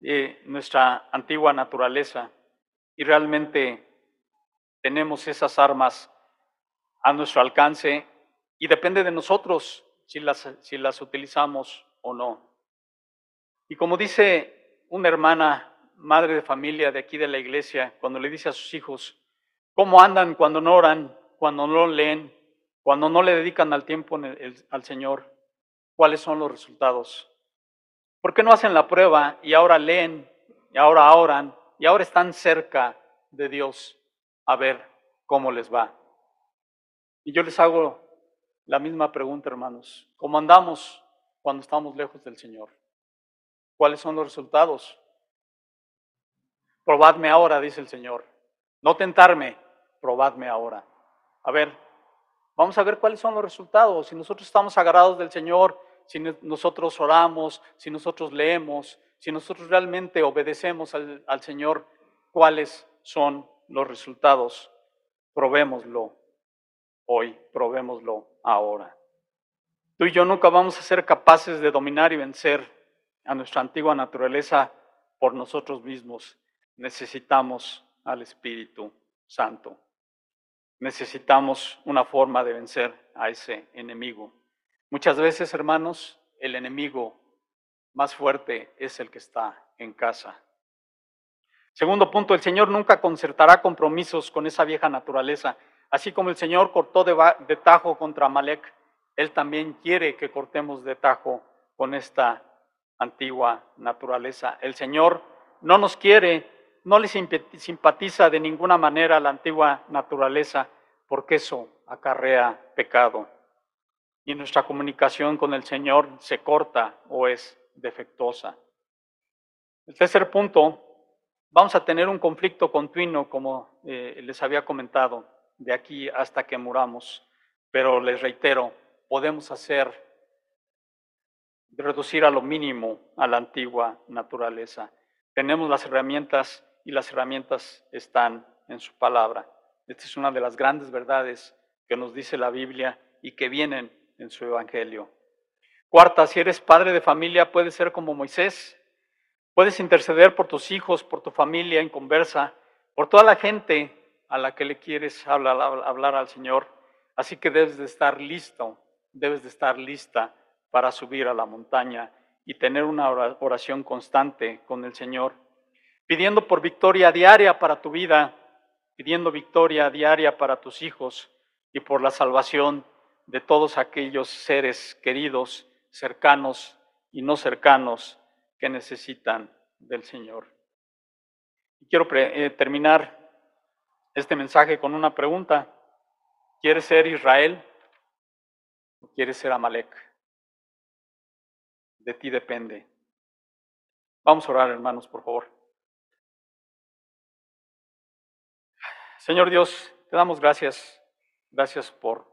eh, 0.01 0.41
nuestra 0.45 1.09
antigua 1.11 1.53
naturaleza 1.53 2.31
y 2.99 3.05
realmente 3.05 3.87
tenemos 4.81 5.25
esas 5.29 5.57
armas 5.57 6.11
a 7.01 7.13
nuestro 7.13 7.39
alcance 7.39 8.05
y 8.57 8.67
depende 8.67 9.05
de 9.05 9.11
nosotros 9.11 9.85
si 10.05 10.19
las, 10.19 10.53
si 10.59 10.77
las 10.77 11.01
utilizamos 11.01 11.85
o 12.01 12.13
no. 12.13 12.41
Y 13.69 13.77
como 13.77 13.95
dice 13.95 14.83
una 14.89 15.07
hermana, 15.07 15.73
madre 15.95 16.35
de 16.35 16.41
familia 16.41 16.91
de 16.91 16.99
aquí 16.99 17.17
de 17.17 17.29
la 17.29 17.37
iglesia, 17.37 17.93
cuando 18.01 18.19
le 18.19 18.29
dice 18.29 18.49
a 18.49 18.51
sus 18.51 18.73
hijos, 18.73 19.17
¿cómo 19.73 20.01
andan 20.01 20.35
cuando 20.35 20.59
no 20.59 20.75
oran, 20.75 21.17
cuando 21.37 21.67
no 21.67 21.87
leen, 21.87 22.35
cuando 22.83 23.07
no 23.07 23.23
le 23.23 23.33
dedican 23.33 23.71
al 23.71 23.85
tiempo 23.85 24.19
al 24.71 24.83
Señor? 24.83 25.33
¿Cuáles 25.95 26.19
son 26.19 26.39
los 26.39 26.51
resultados? 26.51 27.31
¿Por 28.19 28.33
qué 28.33 28.43
no 28.43 28.51
hacen 28.51 28.73
la 28.73 28.89
prueba 28.89 29.37
y 29.41 29.53
ahora 29.53 29.79
leen 29.79 30.29
y 30.73 30.77
ahora 30.77 31.13
oran 31.13 31.55
y 31.79 31.85
ahora 31.85 32.03
están 32.03 32.33
cerca 32.33 32.95
de 33.31 33.47
Dios 33.47 33.97
a 34.45 34.57
ver 34.57 34.85
cómo 35.25 35.51
les 35.51 35.73
va. 35.73 35.93
Y 37.23 37.31
yo 37.31 37.41
les 37.41 37.57
hago 37.59 38.01
la 38.65 38.79
misma 38.79 39.11
pregunta, 39.11 39.49
hermanos. 39.49 40.07
¿Cómo 40.17 40.37
andamos 40.37 41.03
cuando 41.41 41.61
estamos 41.61 41.95
lejos 41.95 42.21
del 42.23 42.37
Señor? 42.37 42.69
¿Cuáles 43.77 44.01
son 44.01 44.15
los 44.15 44.25
resultados? 44.25 44.99
Probadme 46.83 47.29
ahora, 47.29 47.61
dice 47.61 47.79
el 47.79 47.87
Señor. 47.87 48.25
No 48.81 48.97
tentarme, 48.97 49.55
probadme 50.01 50.49
ahora. 50.49 50.83
A 51.43 51.51
ver, 51.51 51.71
vamos 52.57 52.77
a 52.77 52.83
ver 52.83 52.99
cuáles 52.99 53.21
son 53.21 53.33
los 53.33 53.43
resultados. 53.43 54.07
Si 54.07 54.15
nosotros 54.15 54.45
estamos 54.45 54.77
agarrados 54.77 55.17
del 55.17 55.31
Señor, 55.31 55.79
si 56.09 56.17
nosotros 56.17 56.99
oramos, 56.99 57.61
si 57.77 57.91
nosotros 57.91 58.33
leemos, 58.33 58.99
si 59.19 59.31
nosotros 59.31 59.69
realmente 59.69 60.23
obedecemos 60.23 60.95
al, 60.95 61.41
Señor, 61.41 61.85
cuáles 62.31 62.87
son 63.03 63.47
los 63.67 63.87
resultados. 63.87 64.71
Probémoslo 65.35 66.17
hoy, 67.05 67.39
probémoslo 67.53 68.27
ahora. 68.41 68.97
Tú 69.99 70.05
y 70.05 70.11
yo 70.11 70.25
nunca 70.25 70.49
vamos 70.49 70.79
a 70.79 70.81
ser 70.81 71.05
capaces 71.05 71.59
de 71.59 71.69
dominar 71.69 72.11
y 72.11 72.17
vencer 72.17 72.65
a 73.25 73.35
nuestra 73.35 73.61
antigua 73.61 73.93
naturaleza 73.93 74.73
por 75.19 75.35
nosotros 75.35 75.83
mismos. 75.83 76.39
Necesitamos 76.77 77.85
al 78.03 78.23
Espíritu 78.23 78.91
Santo. 79.27 79.77
Necesitamos 80.79 81.77
una 81.85 82.03
forma 82.03 82.43
de 82.43 82.53
vencer 82.53 83.11
a 83.13 83.29
ese 83.29 83.67
enemigo. 83.73 84.38
Muchas 84.91 85.17
veces, 85.17 85.53
hermanos, 85.53 86.19
el 86.39 86.55
enemigo 86.55 87.15
más 87.93 88.15
fuerte 88.15 88.73
es 88.77 88.99
el 88.99 89.11
que 89.11 89.19
está 89.19 89.63
en 89.77 89.93
casa. 89.93 90.35
Segundo 91.73 92.09
punto, 92.09 92.33
el 92.33 92.41
Señor 92.41 92.69
nunca 92.69 92.99
concertará 92.99 93.61
compromisos 93.61 94.31
con 94.31 94.47
esa 94.47 94.65
vieja 94.65 94.89
naturaleza. 94.89 95.57
Así 95.91 96.11
como 96.11 96.31
el 96.31 96.37
Señor 96.37 96.71
cortó 96.71 97.03
de, 97.03 97.55
tajo 97.57 97.99
contra 97.99 98.25
Amalek, 98.25 98.73
Él 99.15 99.31
también 99.31 99.73
quiere 99.73 100.15
que 100.15 100.31
cortemos 100.31 100.83
de 100.83 100.95
tajo 100.95 101.43
con 101.75 101.93
esta 101.93 102.41
antigua 102.97 103.63
naturaleza. 103.77 104.57
El 104.59 104.73
Señor 104.73 105.21
no 105.61 105.77
nos 105.77 105.97
quiere, 105.97 106.49
no 106.83 106.97
le 106.97 107.07
simpatiza 107.07 108.29
de 108.31 108.39
ninguna 108.39 108.77
manera 108.79 109.19
la 109.19 109.29
antigua 109.29 109.83
naturaleza, 109.89 110.67
porque 111.07 111.35
eso 111.35 111.69
acarrea 111.85 112.59
pecado. 112.75 113.27
Y 114.29 114.35
nuestra 114.35 114.61
comunicación 114.61 115.37
con 115.37 115.55
el 115.55 115.63
Señor 115.63 116.07
se 116.19 116.37
corta 116.37 116.99
o 117.09 117.27
es 117.27 117.59
defectuosa. 117.73 118.55
El 119.87 119.97
tercer 119.97 120.29
punto, 120.29 120.79
vamos 121.49 121.73
a 121.73 121.83
tener 121.83 122.07
un 122.07 122.19
conflicto 122.19 122.71
continuo, 122.71 123.27
como 123.27 123.81
eh, 123.83 124.19
les 124.21 124.43
había 124.43 124.63
comentado, 124.63 125.27
de 125.57 125.73
aquí 125.73 126.09
hasta 126.09 126.43
que 126.43 126.59
muramos. 126.59 127.27
Pero 127.71 127.99
les 127.99 128.21
reitero, 128.21 128.71
podemos 129.07 129.49
hacer, 129.49 129.91
reducir 131.71 132.23
a 132.23 132.29
lo 132.29 132.43
mínimo 132.43 132.99
a 133.17 133.25
la 133.25 133.37
antigua 133.37 133.97
naturaleza. 134.09 134.91
Tenemos 135.33 135.71
las 135.71 135.87
herramientas 135.87 136.63
y 136.85 136.91
las 136.91 137.11
herramientas 137.11 137.83
están 137.91 138.45
en 138.67 138.79
su 138.79 138.93
palabra. 138.93 139.49
Esta 139.87 140.03
es 140.03 140.15
una 140.17 140.29
de 140.29 140.41
las 140.41 140.55
grandes 140.55 140.91
verdades 140.91 141.57
que 141.87 141.97
nos 141.97 142.13
dice 142.13 142.37
la 142.37 142.51
Biblia 142.51 142.99
y 143.23 143.31
que 143.31 143.49
vienen 143.49 143.97
en 144.19 144.29
su 144.29 144.45
Evangelio. 144.45 145.09
Cuarta, 145.87 146.27
si 146.27 146.39
eres 146.39 146.61
padre 146.61 146.93
de 146.93 147.01
familia, 147.01 147.51
puedes 147.51 147.73
ser 147.73 147.91
como 147.91 148.13
Moisés. 148.13 148.77
Puedes 149.55 149.79
interceder 149.79 150.35
por 150.35 150.47
tus 150.47 150.71
hijos, 150.71 151.03
por 151.03 151.21
tu 151.21 151.31
familia 151.31 151.81
en 151.81 151.89
conversa, 151.89 152.53
por 152.95 153.09
toda 153.09 153.23
la 153.23 153.35
gente 153.35 153.91
a 154.27 154.37
la 154.37 154.53
que 154.53 154.65
le 154.65 154.77
quieres 154.77 155.27
hablar, 155.27 155.59
hablar 155.85 156.15
al 156.15 156.27
Señor. 156.27 156.67
Así 157.15 157.37
que 157.37 157.49
debes 157.49 157.77
de 157.77 157.85
estar 157.85 158.21
listo, 158.21 158.77
debes 159.11 159.41
de 159.41 159.49
estar 159.49 159.77
lista 159.77 160.35
para 160.69 160.91
subir 160.91 161.27
a 161.27 161.33
la 161.33 161.45
montaña 161.45 162.11
y 162.45 162.53
tener 162.53 162.83
una 162.83 163.09
oración 163.09 163.83
constante 163.83 164.61
con 164.65 164.85
el 164.85 164.93
Señor, 164.93 165.33
pidiendo 166.05 166.47
por 166.47 166.61
victoria 166.61 167.11
diaria 167.11 167.59
para 167.59 167.81
tu 167.81 167.91
vida, 167.91 168.35
pidiendo 168.95 169.31
victoria 169.31 169.89
diaria 169.89 170.37
para 170.37 170.61
tus 170.61 170.81
hijos 170.81 171.29
y 171.73 171.79
por 171.79 172.01
la 172.01 172.11
salvación 172.11 172.85
de 173.29 173.41
todos 173.41 173.77
aquellos 173.77 174.27
seres 174.27 174.95
queridos, 175.03 175.69
cercanos 175.91 176.75
y 177.11 177.21
no 177.21 177.37
cercanos 177.37 178.19
que 178.57 178.69
necesitan 178.69 179.55
del 179.77 180.03
Señor. 180.03 180.47
Y 181.79 181.85
quiero 181.85 182.07
eh, 182.11 182.49
terminar 182.49 183.19
este 184.15 184.35
mensaje 184.35 184.79
con 184.79 184.95
una 184.95 185.13
pregunta. 185.13 185.71
¿Quieres 186.59 186.85
ser 186.85 187.05
Israel 187.05 187.63
o 188.99 189.07
quieres 189.13 189.37
ser 189.37 189.51
Amalek? 189.51 189.95
De 191.99 192.15
ti 192.15 192.31
depende. 192.31 192.87
Vamos 194.23 194.49
a 194.49 194.51
orar, 194.51 194.71
hermanos, 194.71 195.07
por 195.07 195.23
favor. 195.23 195.47
Señor 199.19 199.51
Dios, 199.51 199.93
te 200.09 200.17
damos 200.17 200.39
gracias. 200.39 200.99
Gracias 201.51 201.91
por 201.91 202.28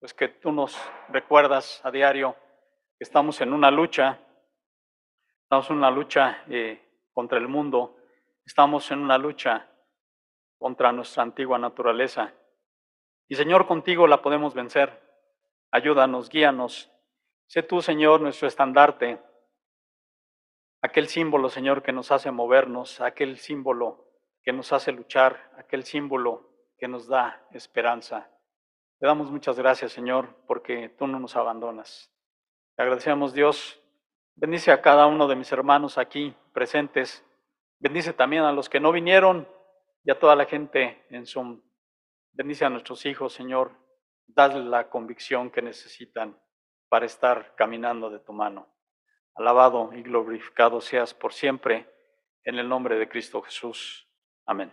pues 0.00 0.14
que 0.14 0.28
tú 0.28 0.52
nos 0.52 0.76
recuerdas 1.08 1.80
a 1.84 1.90
diario 1.90 2.36
que 2.98 3.04
estamos 3.04 3.40
en 3.40 3.52
una 3.52 3.70
lucha. 3.70 4.18
Estamos 5.42 5.70
en 5.70 5.76
una 5.76 5.90
lucha 5.90 6.44
eh, 6.48 6.80
contra 7.12 7.38
el 7.38 7.48
mundo. 7.48 7.96
Estamos 8.44 8.90
en 8.90 9.00
una 9.00 9.18
lucha 9.18 9.68
contra 10.58 10.92
nuestra 10.92 11.22
antigua 11.22 11.58
naturaleza. 11.58 12.32
Y 13.28 13.34
Señor, 13.34 13.66
contigo 13.66 14.06
la 14.06 14.22
podemos 14.22 14.54
vencer. 14.54 15.02
Ayúdanos, 15.70 16.28
guíanos. 16.28 16.90
Sé 17.46 17.62
tú, 17.62 17.80
Señor, 17.80 18.20
nuestro 18.20 18.46
estandarte, 18.46 19.20
aquel 20.82 21.08
símbolo, 21.08 21.48
Señor, 21.48 21.82
que 21.82 21.92
nos 21.92 22.10
hace 22.10 22.30
movernos, 22.30 23.00
aquel 23.00 23.38
símbolo 23.38 24.06
que 24.42 24.52
nos 24.52 24.72
hace 24.72 24.92
luchar, 24.92 25.50
aquel 25.58 25.84
símbolo 25.84 26.50
que 26.78 26.88
nos 26.88 27.06
da 27.06 27.46
esperanza. 27.52 28.30
Te 28.98 29.06
damos 29.06 29.30
muchas 29.30 29.56
gracias, 29.56 29.92
Señor, 29.92 30.34
porque 30.46 30.88
tú 30.88 31.06
no 31.06 31.20
nos 31.20 31.36
abandonas. 31.36 32.12
Te 32.74 32.82
agradecemos, 32.82 33.32
Dios. 33.32 33.80
Bendice 34.34 34.72
a 34.72 34.82
cada 34.82 35.06
uno 35.06 35.28
de 35.28 35.36
mis 35.36 35.52
hermanos 35.52 35.98
aquí 35.98 36.34
presentes. 36.52 37.24
Bendice 37.78 38.12
también 38.12 38.42
a 38.42 38.52
los 38.52 38.68
que 38.68 38.80
no 38.80 38.90
vinieron 38.90 39.48
y 40.02 40.10
a 40.10 40.18
toda 40.18 40.34
la 40.34 40.46
gente 40.46 41.06
en 41.10 41.26
Zoom. 41.26 41.60
Bendice 42.32 42.64
a 42.64 42.70
nuestros 42.70 43.06
hijos, 43.06 43.32
Señor. 43.32 43.70
Dale 44.26 44.64
la 44.64 44.90
convicción 44.90 45.50
que 45.50 45.62
necesitan 45.62 46.36
para 46.88 47.06
estar 47.06 47.54
caminando 47.54 48.10
de 48.10 48.18
tu 48.18 48.32
mano. 48.32 48.66
Alabado 49.36 49.90
y 49.92 50.02
glorificado 50.02 50.80
seas 50.80 51.14
por 51.14 51.32
siempre 51.32 51.88
en 52.42 52.58
el 52.58 52.68
nombre 52.68 52.98
de 52.98 53.08
Cristo 53.08 53.42
Jesús. 53.42 54.08
Amén. 54.44 54.72